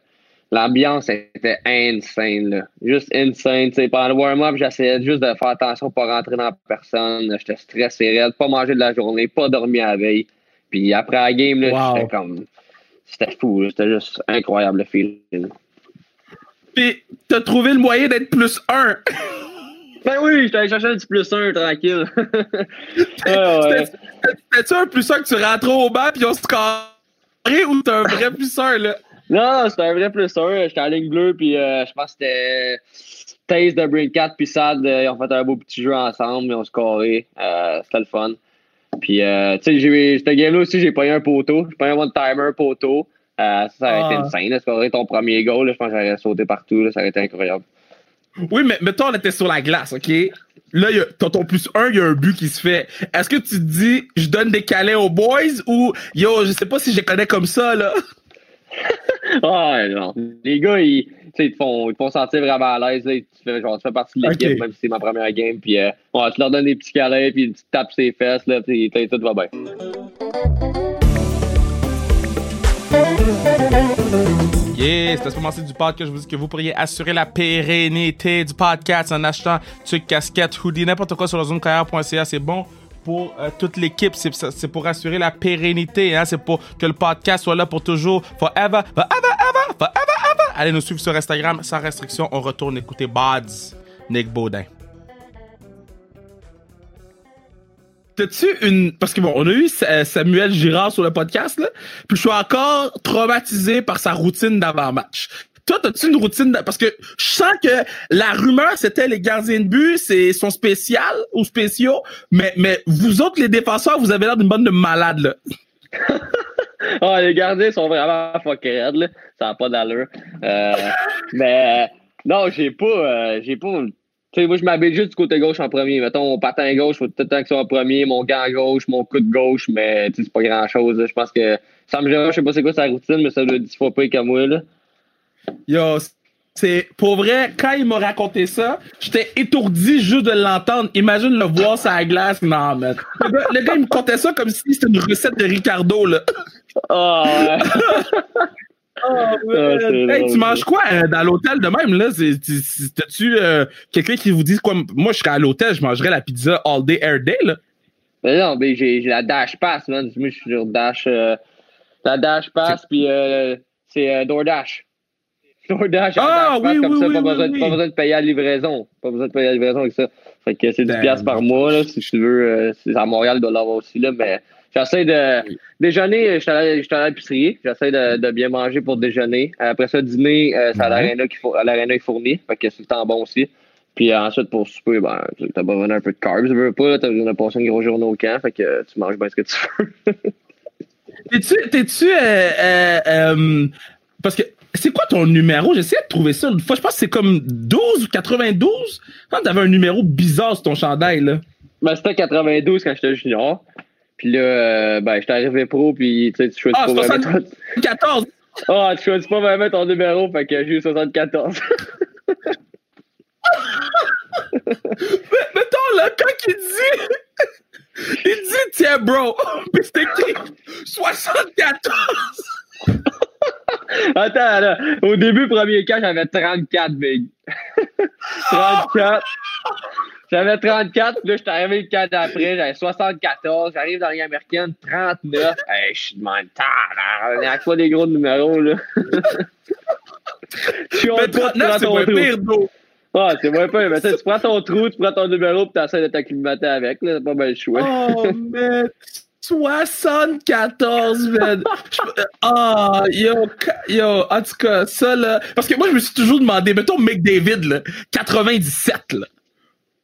l'ambiance 0.50 1.09
était 1.09 1.59
insane. 1.64 2.50
Là. 2.50 2.64
Juste 2.82 3.09
insane. 3.14 3.71
T'sais, 3.71 3.88
pendant 3.88 4.09
le 4.09 4.14
warm-up, 4.14 4.56
j'essayais 4.56 5.02
juste 5.02 5.21
de 5.21 5.35
faire 5.35 5.49
attention 5.49 5.90
pour 5.90 6.06
pas 6.06 6.16
rentrer 6.16 6.37
dans 6.37 6.50
personne. 6.68 7.35
J'étais 7.38 7.56
stressé, 7.56 8.21
raide, 8.21 8.35
pas 8.35 8.49
manger 8.49 8.75
de 8.75 8.80
la 8.80 8.92
journée, 8.92 9.28
pas 9.28 9.49
dormir 9.49 9.87
la 9.87 9.97
veille. 9.97 10.26
Puis 10.71 10.92
après 10.92 11.16
la 11.16 11.32
game, 11.32 11.62
wow. 11.64 11.97
j'étais 11.97 12.09
comme. 12.09 12.44
C'était 13.06 13.37
fou, 13.38 13.64
c'était 13.68 13.88
juste 13.88 14.23
incroyable 14.28 14.78
le 14.78 14.85
feeling. 14.85 15.49
Puis, 16.75 17.02
t'as 17.28 17.40
trouvé 17.40 17.73
le 17.73 17.78
moyen 17.78 18.09
d'être 18.09 18.30
plus 18.30 18.61
un. 18.68 18.97
Ben 20.04 20.16
oui, 20.23 20.42
j'étais 20.44 20.59
allé 20.59 20.68
chercher 20.68 20.87
un 20.88 20.94
petit 20.97 21.06
plus 21.06 21.32
un, 21.32 21.52
tranquille. 21.52 22.04
ah. 23.26 23.61
C'était-tu 23.85 24.75
un 24.75 24.87
plus 24.87 25.11
un 25.11 25.18
que 25.21 25.25
tu 25.28 25.35
rentres 25.35 25.68
au 25.71 25.90
banc 25.90 26.11
puis 26.14 26.25
on 26.25 26.35
se 26.35 26.42
carré 26.42 27.64
ou 27.68 27.82
t'as 27.82 28.00
un 28.00 28.02
vrai 28.02 28.30
plus 28.30 28.59
un, 28.59 28.78
là? 28.78 28.97
Non, 29.30 29.68
c'était 29.71 29.82
un 29.82 29.94
vrai 29.94 30.11
plus 30.11 30.37
1. 30.37 30.68
J'étais 30.68 30.80
en 30.80 30.87
ligne 30.88 31.09
bleue, 31.09 31.35
puis 31.35 31.56
euh, 31.56 31.87
je 31.87 31.92
pense 31.92 32.14
que 32.14 32.25
c'était 32.25 32.78
Taze 33.47 33.75
de 33.75 34.06
4 34.09 34.35
puis 34.37 34.47
Sad. 34.47 34.85
euh, 34.85 35.04
ils 35.04 35.09
ont 35.09 35.16
fait 35.16 35.32
un 35.32 35.42
beau 35.44 35.56
petit 35.56 35.82
jeu 35.82 35.94
ensemble, 35.94 36.49
ils 36.49 36.54
ont 36.54 36.64
scoré. 36.64 37.26
Euh, 37.40 37.80
c'était 37.85 38.00
le 38.00 38.04
fun. 38.04 38.32
Puis, 39.00 39.23
euh, 39.23 39.56
tu 39.56 39.62
sais, 39.73 39.78
j'ai- 39.80 40.18
cette 40.18 40.37
game-là 40.37 40.61
aussi, 40.61 40.80
j'ai 40.80 40.92
payé 40.92 41.12
un 41.12 41.21
poteau. 41.21 41.66
J'ai 41.71 41.76
payé 41.76 41.92
un 41.92 41.97
one-timer 41.97 42.50
poteau. 42.54 43.09
Ça, 43.38 43.68
ça 43.78 43.88
aurait 44.00 44.12
été 44.14 44.23
Ah. 44.23 44.26
insane. 44.26 44.49
Là, 44.50 44.61
scorer 44.61 44.90
ton 44.90 45.06
premier 45.06 45.42
goal, 45.44 45.68
je 45.73 45.76
pense 45.76 45.88
que 45.90 45.92
j'aurais 45.99 46.16
sauté 46.18 46.44
partout. 46.44 46.82
Là, 46.85 46.92
ça 46.92 47.00
aurait 47.00 47.09
été 47.09 47.21
incroyable. 47.21 47.64
Oui, 48.50 48.62
mais 48.64 48.78
mettons, 48.80 49.06
on 49.08 49.12
était 49.14 49.30
sur 49.30 49.46
la 49.46 49.60
glace, 49.60 49.92
OK? 49.92 50.08
Là, 50.72 50.90
il 50.90 50.96
y 50.96 51.00
a, 51.00 51.04
t'as 51.18 51.28
ton 51.28 51.44
plus 51.44 51.68
un, 51.74 51.90
il 51.90 51.96
y 51.96 52.00
a 52.00 52.04
un 52.04 52.14
but 52.14 52.34
qui 52.34 52.48
se 52.48 52.60
fait. 52.60 52.88
Est-ce 53.12 53.28
que 53.28 53.36
tu 53.36 53.56
te 53.56 53.62
dis, 53.62 54.04
je 54.16 54.28
donne 54.28 54.50
des 54.50 54.62
câlins 54.62 54.96
aux 54.98 55.10
boys 55.10 55.60
ou, 55.66 55.92
yo, 56.14 56.44
je 56.46 56.52
sais 56.52 56.64
pas 56.64 56.78
si 56.78 56.92
je 56.92 56.96
les 56.96 57.02
connais 57.04 57.26
comme 57.26 57.46
ça, 57.46 57.74
là? 57.74 57.92
Ah, 59.42 59.86
non. 59.88 60.14
Les 60.44 60.60
gars, 60.60 60.80
ils, 60.80 61.06
te 61.36 61.42
font, 61.56 61.90
ils 61.90 61.92
te 61.92 61.98
font 61.98 62.10
sentir 62.10 62.40
vraiment 62.40 62.74
à 62.74 62.78
l'aise. 62.78 63.04
Tu 63.04 63.24
fais, 63.44 63.60
genre, 63.60 63.76
tu 63.78 63.82
fais 63.82 63.92
partie 63.92 64.18
de 64.20 64.28
l'équipe, 64.28 64.50
Ok. 64.52 64.58
même 64.60 64.72
si 64.72 64.78
c'est 64.82 64.88
ma 64.88 64.98
première 64.98 65.30
game. 65.32 65.58
Puis, 65.58 65.78
euh, 65.78 65.90
ouais, 66.14 66.30
tu 66.34 66.40
leur 66.40 66.50
donnes 66.50 66.64
des 66.64 66.74
petits 66.74 66.92
câlins, 66.92 67.30
puis 67.32 67.52
tu 67.52 67.62
tapes 67.70 67.92
ses 67.92 68.12
fesses, 68.12 68.46
là, 68.46 68.60
puis 68.62 68.90
tout 68.90 69.06
tout 69.18 69.22
va 69.22 69.34
bien. 69.34 69.48
Yeah, 74.82 75.16
c'est 75.16 75.28
à 75.28 75.30
ce 75.30 75.36
moment-ci 75.36 75.62
du 75.62 75.72
podcast 75.72 75.98
que 76.00 76.06
je 76.06 76.10
vous 76.10 76.18
dis 76.18 76.26
que 76.26 76.34
vous 76.34 76.48
pourriez 76.48 76.74
assurer 76.74 77.12
la 77.12 77.24
pérennité 77.24 78.44
du 78.44 78.52
podcast 78.52 79.12
en 79.12 79.22
achetant 79.22 79.60
trucs, 79.84 80.08
casquettes, 80.08 80.58
hoodie, 80.64 80.84
n'importe 80.84 81.14
quoi 81.14 81.28
sur 81.28 81.38
la 81.38 81.44
zonecarrière.ca. 81.44 82.24
C'est 82.24 82.40
bon 82.40 82.66
pour 83.04 83.32
euh, 83.38 83.48
toute 83.56 83.76
l'équipe. 83.76 84.16
C'est, 84.16 84.34
c'est 84.34 84.66
pour 84.66 84.84
assurer 84.84 85.18
la 85.18 85.30
pérennité. 85.30 86.16
Hein? 86.16 86.24
C'est 86.24 86.38
pour 86.38 86.58
que 86.76 86.86
le 86.86 86.94
podcast 86.94 87.44
soit 87.44 87.54
là 87.54 87.64
pour 87.64 87.80
toujours. 87.80 88.24
Forever, 88.40 88.80
forever, 88.92 89.34
ever, 89.38 89.76
forever, 89.78 90.16
ever. 90.32 90.52
Allez 90.56 90.72
nous 90.72 90.80
suivre 90.80 91.00
sur 91.00 91.14
Instagram 91.14 91.62
sans 91.62 91.78
restriction. 91.78 92.28
On 92.32 92.40
retourne 92.40 92.76
écouter 92.76 93.06
Bods, 93.06 93.76
Nick 94.10 94.32
Baudin. 94.32 94.64
T'as-tu 98.16 98.47
une. 98.66 98.92
Parce 98.99 99.14
que 99.14 99.21
bon, 99.21 99.33
on 99.35 99.47
a 99.47 99.50
eu 99.52 99.69
Sa- 99.69 100.04
Samuel 100.04 100.52
Girard 100.52 100.92
sur 100.92 101.02
le 101.02 101.12
podcast, 101.12 101.59
là. 101.59 101.69
Puis 102.09 102.16
je 102.16 102.21
suis 102.23 102.31
encore 102.31 102.92
traumatisé 103.02 103.83
par 103.83 103.99
sa 103.99 104.12
routine 104.12 104.61
d'avant-match. 104.61 105.28
Toi, 105.64 105.78
t'as-tu 105.83 106.09
une 106.09 106.16
routine. 106.16 106.50
d'a- 106.52 106.62
Parce 106.62 106.76
que 106.76 106.87
je 107.19 107.25
sens 107.25 107.52
que 107.62 107.69
la 108.11 108.33
rumeur, 108.33 108.73
c'était 108.76 109.07
les 109.09 109.21
gardiens 109.21 109.61
de 109.61 109.69
but, 109.69 109.97
c'est 109.99 110.33
son 110.33 110.50
spécial 110.50 111.14
ou 111.33 111.45
spéciaux. 111.45 112.02
Mais, 112.31 112.52
mais 112.57 112.83
vous 112.87 113.23
autres, 113.23 113.40
les 113.40 113.49
défenseurs, 113.49 113.99
vous 114.00 114.11
avez 114.11 114.26
l'air 114.26 114.37
d'une 114.37 114.49
bande 114.49 114.64
de 114.66 114.71
malades, 114.71 115.21
là. 115.21 115.35
Ah, 117.00 117.21
les 117.23 117.33
gardiens 117.33 117.71
sont 117.71 117.87
vraiment 117.88 118.33
fuck 118.42 118.61
raides, 118.64 118.97
là. 118.97 119.07
Ça 119.38 119.47
n'a 119.47 119.54
pas 119.54 119.69
d'allure. 119.69 120.07
Euh, 120.42 120.73
mais 121.33 121.88
non, 122.25 122.49
j'ai 122.50 122.73
pas. 122.73 122.87
euh, 122.87 123.40
j'ai 123.45 123.57
pas. 123.57 123.69
Tu 124.32 124.40
sais, 124.40 124.46
moi, 124.46 124.56
je 124.56 124.64
m'habille 124.64 124.94
juste 124.94 125.10
du 125.10 125.14
côté 125.14 125.38
gauche 125.38 125.60
en 125.60 125.68
premier. 125.68 126.00
Mettons, 126.00 126.24
mon 126.24 126.38
patin 126.38 126.74
gauche, 126.74 126.96
faut 126.96 127.06
tout 127.06 127.12
le 127.18 127.28
temps 127.28 127.42
que 127.42 127.48
ça 127.48 127.54
soit 127.54 127.58
en 127.58 127.66
premier, 127.66 128.06
mon 128.06 128.24
gant 128.24 128.50
gauche, 128.50 128.88
mon 128.88 129.04
coude 129.04 129.28
gauche, 129.28 129.68
mais 129.68 130.10
tu 130.10 130.16
sais, 130.16 130.22
c'est 130.24 130.32
pas 130.32 130.42
grand 130.42 130.66
chose. 130.68 131.04
Je 131.06 131.12
pense 131.12 131.30
que 131.30 131.58
Sam 131.86 132.08
Gérard, 132.08 132.32
je 132.32 132.36
sais 132.36 132.42
pas 132.42 132.52
c'est 132.54 132.62
quoi 132.62 132.72
sa 132.72 132.86
routine, 132.86 133.22
mais 133.22 133.30
ça 133.30 133.44
doit 133.44 133.56
être 133.56 133.64
10 133.64 133.76
fois 133.76 133.90
plus 133.90 134.08
que 134.08 134.18
moi, 134.18 134.46
là. 134.46 134.62
Yo, 135.68 135.98
c'est 136.54 136.88
pour 136.96 137.16
vrai, 137.16 137.52
quand 137.56 137.72
il 137.72 137.84
m'a 137.84 137.98
raconté 137.98 138.46
ça, 138.46 138.78
j'étais 139.00 139.30
étourdi 139.36 140.00
juste 140.00 140.24
de 140.24 140.32
l'entendre. 140.32 140.88
Imagine 140.94 141.38
le 141.38 141.44
voir 141.44 141.78
sur 141.78 141.90
la 141.90 142.04
glace. 142.04 142.40
Non, 142.40 142.76
mais. 142.76 142.92
Le 143.20 143.30
gars, 143.30 143.46
le 143.52 143.60
gars, 143.62 143.74
il 143.74 143.82
me 143.82 143.86
contait 143.86 144.16
ça 144.16 144.32
comme 144.32 144.48
si 144.48 144.62
c'était 144.72 144.86
une 144.86 144.98
recette 144.98 145.38
de 145.38 145.44
Ricardo, 145.44 146.06
là. 146.06 146.20
Ah, 146.88 147.24
ouais. 147.26 147.58
Oh, 149.04 149.11
c'est 149.49 149.94
hey, 150.11 150.30
tu 150.30 150.38
manges 150.38 150.64
quoi 150.64 150.82
euh, 150.92 151.06
dans 151.08 151.22
l'hôtel 151.22 151.58
de 151.61 151.68
même, 151.68 151.94
là? 151.99 152.08
T'as-tu 152.94 153.37
euh, 153.38 153.64
quelqu'un 153.90 154.16
qui 154.16 154.30
vous 154.30 154.42
dit 154.44 154.58
quoi? 154.58 154.75
Moi, 154.94 155.12
je 155.12 155.18
serais 155.18 155.30
à 155.30 155.38
l'hôtel, 155.38 155.75
je 155.75 155.82
mangerais 155.82 156.11
la 156.11 156.20
pizza 156.20 156.61
all 156.64 156.84
day, 156.84 156.99
air 157.00 157.18
day, 157.20 157.38
là. 157.42 157.56
Mais 158.22 158.38
non, 158.38 158.56
mais 158.56 158.76
j'ai 158.76 159.00
la 159.00 159.22
Dash 159.22 159.56
Pass, 159.58 159.88
man. 159.88 160.11
Moi, 160.16 160.28
je 160.28 160.35
suis 160.35 160.50
sur 160.50 160.66
Dash. 160.66 161.05
euh, 161.07 161.37
la 162.05 162.18
Dash 162.18 162.50
Pass, 162.50 162.85
puis 162.88 163.07
euh, 163.09 163.57
c'est 163.88 164.14
euh, 164.14 164.24
DoorDash. 164.26 164.85
DoorDash, 165.70 166.14
Ah, 166.18 166.59
Dash 166.59 166.62
Pass, 166.62 166.72
oui, 166.76 166.81
comme 166.83 166.92
oui, 166.92 166.98
ça, 167.00 167.07
oui, 167.09 167.12
pas, 167.14 167.18
oui, 167.20 167.24
besoin, 167.31 167.48
oui. 167.50 167.61
pas 167.61 167.68
besoin 167.70 167.87
de 167.88 167.92
payer 167.94 168.12
à 168.14 168.20
la 168.20 168.26
livraison. 168.26 168.88
Pas 169.00 169.11
besoin 169.11 169.26
de 169.28 169.33
payer 169.33 169.46
à 169.46 169.50
la 169.50 169.55
livraison 169.55 169.81
avec 169.81 169.92
ça. 169.94 170.09
Fait 170.44 170.55
que 170.55 170.70
c'est 170.70 170.83
10$ 170.85 170.87
Damn. 170.87 171.00
piastres 171.00 171.24
par 171.24 171.40
mois, 171.42 171.72
là, 171.72 171.83
si 171.85 172.00
tu 172.00 172.18
veux. 172.20 172.46
euh, 172.46 172.72
c'est 172.85 172.94
à 172.94 173.07
Montréal, 173.07 173.38
il 173.38 173.40
doit 173.40 173.50
l'avoir 173.50 173.76
aussi, 173.76 173.98
là, 173.98 174.12
mais 174.12 174.40
j'essaie 174.74 175.04
de 175.04 175.56
déjeuner, 175.80 176.35
je 176.35 176.38
suis 176.40 176.50
allé 176.50 176.78
je 176.78 176.82
suis 176.82 176.94
allé 176.94 177.04
à 177.04 177.08
l'épicerie, 177.11 177.58
j'essaie 177.64 177.90
de, 177.90 178.16
de 178.16 178.30
bien 178.30 178.48
manger 178.48 178.80
pour 178.80 178.96
déjeuner. 178.96 179.52
Après 179.58 179.88
ça, 179.88 180.02
dîner, 180.02 180.56
euh, 180.56 180.72
c'est 180.74 180.80
à 180.82 180.85
Ouais. 180.85 180.90
l'aréna 180.90 181.28
qui 181.28 181.37
l'aréna 181.64 181.94
est 181.94 181.98
fourni, 181.98 182.40
fait 182.46 182.56
que 182.56 182.70
c'est 182.70 182.80
le 182.80 182.87
temps 182.87 183.04
bon 183.06 183.22
aussi. 183.22 183.48
Puis 183.94 184.11
euh, 184.11 184.18
ensuite, 184.20 184.48
pour 184.48 184.66
souper, 184.66 185.00
ben, 185.00 185.22
t'as 185.54 185.62
besoin 185.62 185.88
d'un 185.88 186.00
peu 186.00 186.12
de 186.12 186.16
carbs, 186.18 186.46
tu 186.46 186.54
veux 186.54 186.72
pas, 186.72 186.98
t'as 186.98 187.11
besoin 187.11 187.30
de 187.32 187.37
passer 187.37 187.61
une 187.61 187.68
grosse 187.68 187.85
journée 187.85 188.04
au 188.04 188.16
camp, 188.16 188.40
fait 188.40 188.52
que 188.52 188.62
euh, 188.62 188.82
tu 188.90 188.98
manges 188.98 189.18
bien 189.18 189.28
ce 189.28 189.37
que 189.37 189.42
tu 189.42 189.56
veux. 189.78 189.92
T'es-tu, 191.30 191.54
t'es-tu, 191.70 192.06
euh, 192.11 192.16
euh, 192.58 193.00
euh, 193.06 193.66
parce 194.22 194.35
que 194.35 194.42
c'est 194.74 194.90
quoi 194.92 195.04
ton 195.06 195.26
numéro? 195.26 195.74
J'essaie 195.74 195.96
de 196.02 196.08
trouver 196.08 196.32
ça. 196.32 196.48
Une 196.48 196.58
fois, 196.61 196.74
je 196.76 196.80
pense 196.80 196.92
que 196.94 196.98
c'est 196.98 197.08
comme 197.08 197.40
12 197.40 198.04
ou 198.04 198.08
92. 198.08 199.00
Quand 199.30 199.40
t'avais 199.42 199.61
un 199.61 199.68
numéro 199.68 200.02
bizarre 200.02 200.54
sur 200.54 200.62
ton 200.62 200.74
chandail, 200.74 201.20
là. 201.20 201.40
Ben, 201.82 201.94
c'était 201.94 202.14
92 202.14 202.82
quand 202.82 202.94
j'étais 202.94 203.14
junior. 203.14 203.62
Puis 204.22 204.30
là, 204.30 204.38
euh, 204.38 205.00
ben, 205.00 205.18
j'étais 205.20 205.32
arrivé 205.32 205.66
pro, 205.66 205.92
puis 205.92 206.32
tu 206.37 206.44
sais, 206.44 206.50
tu 206.50 206.61
choisis 206.61 206.78
Ah, 206.80 206.87
pas 206.87 206.92
vraiment 206.92 207.22
60 207.22 207.44
ton... 207.74 207.80
14. 207.82 208.26
Ah, 208.68 208.94
tu 208.96 209.02
choisis 209.02 209.26
pas 209.26 209.40
vraiment 209.40 209.68
ton 209.68 209.85
numéro, 209.85 210.30
fait 210.30 210.46
que 210.46 210.64
j'ai 210.64 210.74
eu 210.74 210.80
74. 210.80 211.61
Mais- 214.52 214.61
Mettons, 215.56 215.96
là, 215.96 216.08
quand 216.16 216.32
il 216.46 216.54
dit, 216.54 217.00
il 218.24 218.37
dit, 218.48 218.70
tiens, 218.74 218.98
bro, 218.98 219.37
puis 219.72 219.82
c'était 219.85 220.02
écrit 220.02 220.35
74. 220.85 221.92
Attends, 224.14 224.61
là, 224.61 224.78
au 225.02 225.16
début, 225.16 225.48
premier 225.48 225.85
cas, 225.85 225.98
j'avais 226.00 226.26
34, 226.26 226.92
big. 226.92 227.26
34. 228.50 229.26
J'avais 230.33 230.57
34, 230.57 231.21
puis 231.21 231.29
là, 231.31 231.37
j'étais 231.37 231.51
arrivé 231.51 231.83
le 231.83 231.88
cas 231.88 232.07
d'après, 232.09 232.57
j'avais 232.57 232.75
74, 232.75 233.73
j'arrive 233.75 233.99
dans 233.99 234.07
la 234.07 234.12
Ligue 234.12 234.23
américaine, 234.23 234.73
39. 234.81 235.57
Hey, 235.68 235.95
je 235.95 236.01
suis 236.01 236.16
de 236.16 236.25
même, 236.25 236.49
on 237.38 237.42
est 237.42 237.47
à 237.47 237.59
quoi 237.59 237.77
des 237.77 237.90
gros 237.90 238.07
numéros, 238.07 238.59
là? 238.61 238.75
Tu 240.90 241.07
Mais 241.07 241.12
honte 241.12 241.18
pas, 241.18 241.53
tu 241.53 241.59
39, 241.61 241.68
prends 241.68 241.79
c'est 241.79 241.87
moins 241.87 242.05
pire, 242.05 242.38
bro. 242.38 242.71
Ah, 243.14 243.35
c'est 243.40 243.51
moins 243.51 243.68
pire, 243.68 243.90
mais 243.90 244.01
tu 244.01 244.09
sais, 244.11 244.16
tu 244.16 244.25
prends 244.25 244.38
ton 244.38 244.61
trou, 244.62 244.88
tu 244.88 244.99
prends 244.99 245.12
ton 245.12 245.29
numéro, 245.29 245.66
puis 245.66 245.73
t'essaies 245.75 246.03
de 246.03 246.07
t'acclimater 246.09 246.66
avec, 246.66 246.99
là, 247.03 247.16
c'est 247.18 247.25
pas 247.25 247.35
mal 247.35 247.51
le 247.51 247.55
choix. 247.55 247.81
Oh, 248.16 248.33
man. 248.33 248.88
74, 249.40 251.29
man. 251.29 251.62
Je- 251.90 252.23
Ah, 252.42 253.03
yo, 253.11 253.35
yo, 253.88 254.25
en 254.31 254.42
tout 254.42 254.55
cas, 254.59 254.87
ça, 254.87 255.16
là. 255.16 255.40
Parce 255.55 255.66
que 255.68 255.75
moi, 255.75 255.88
je 255.88 255.95
me 255.95 255.99
suis 255.99 256.14
toujours 256.14 256.40
demandé, 256.40 256.75
mettons 256.75 256.99
McDavid, 256.99 257.64
là, 257.68 257.81
97, 258.12 259.12
là. 259.12 259.27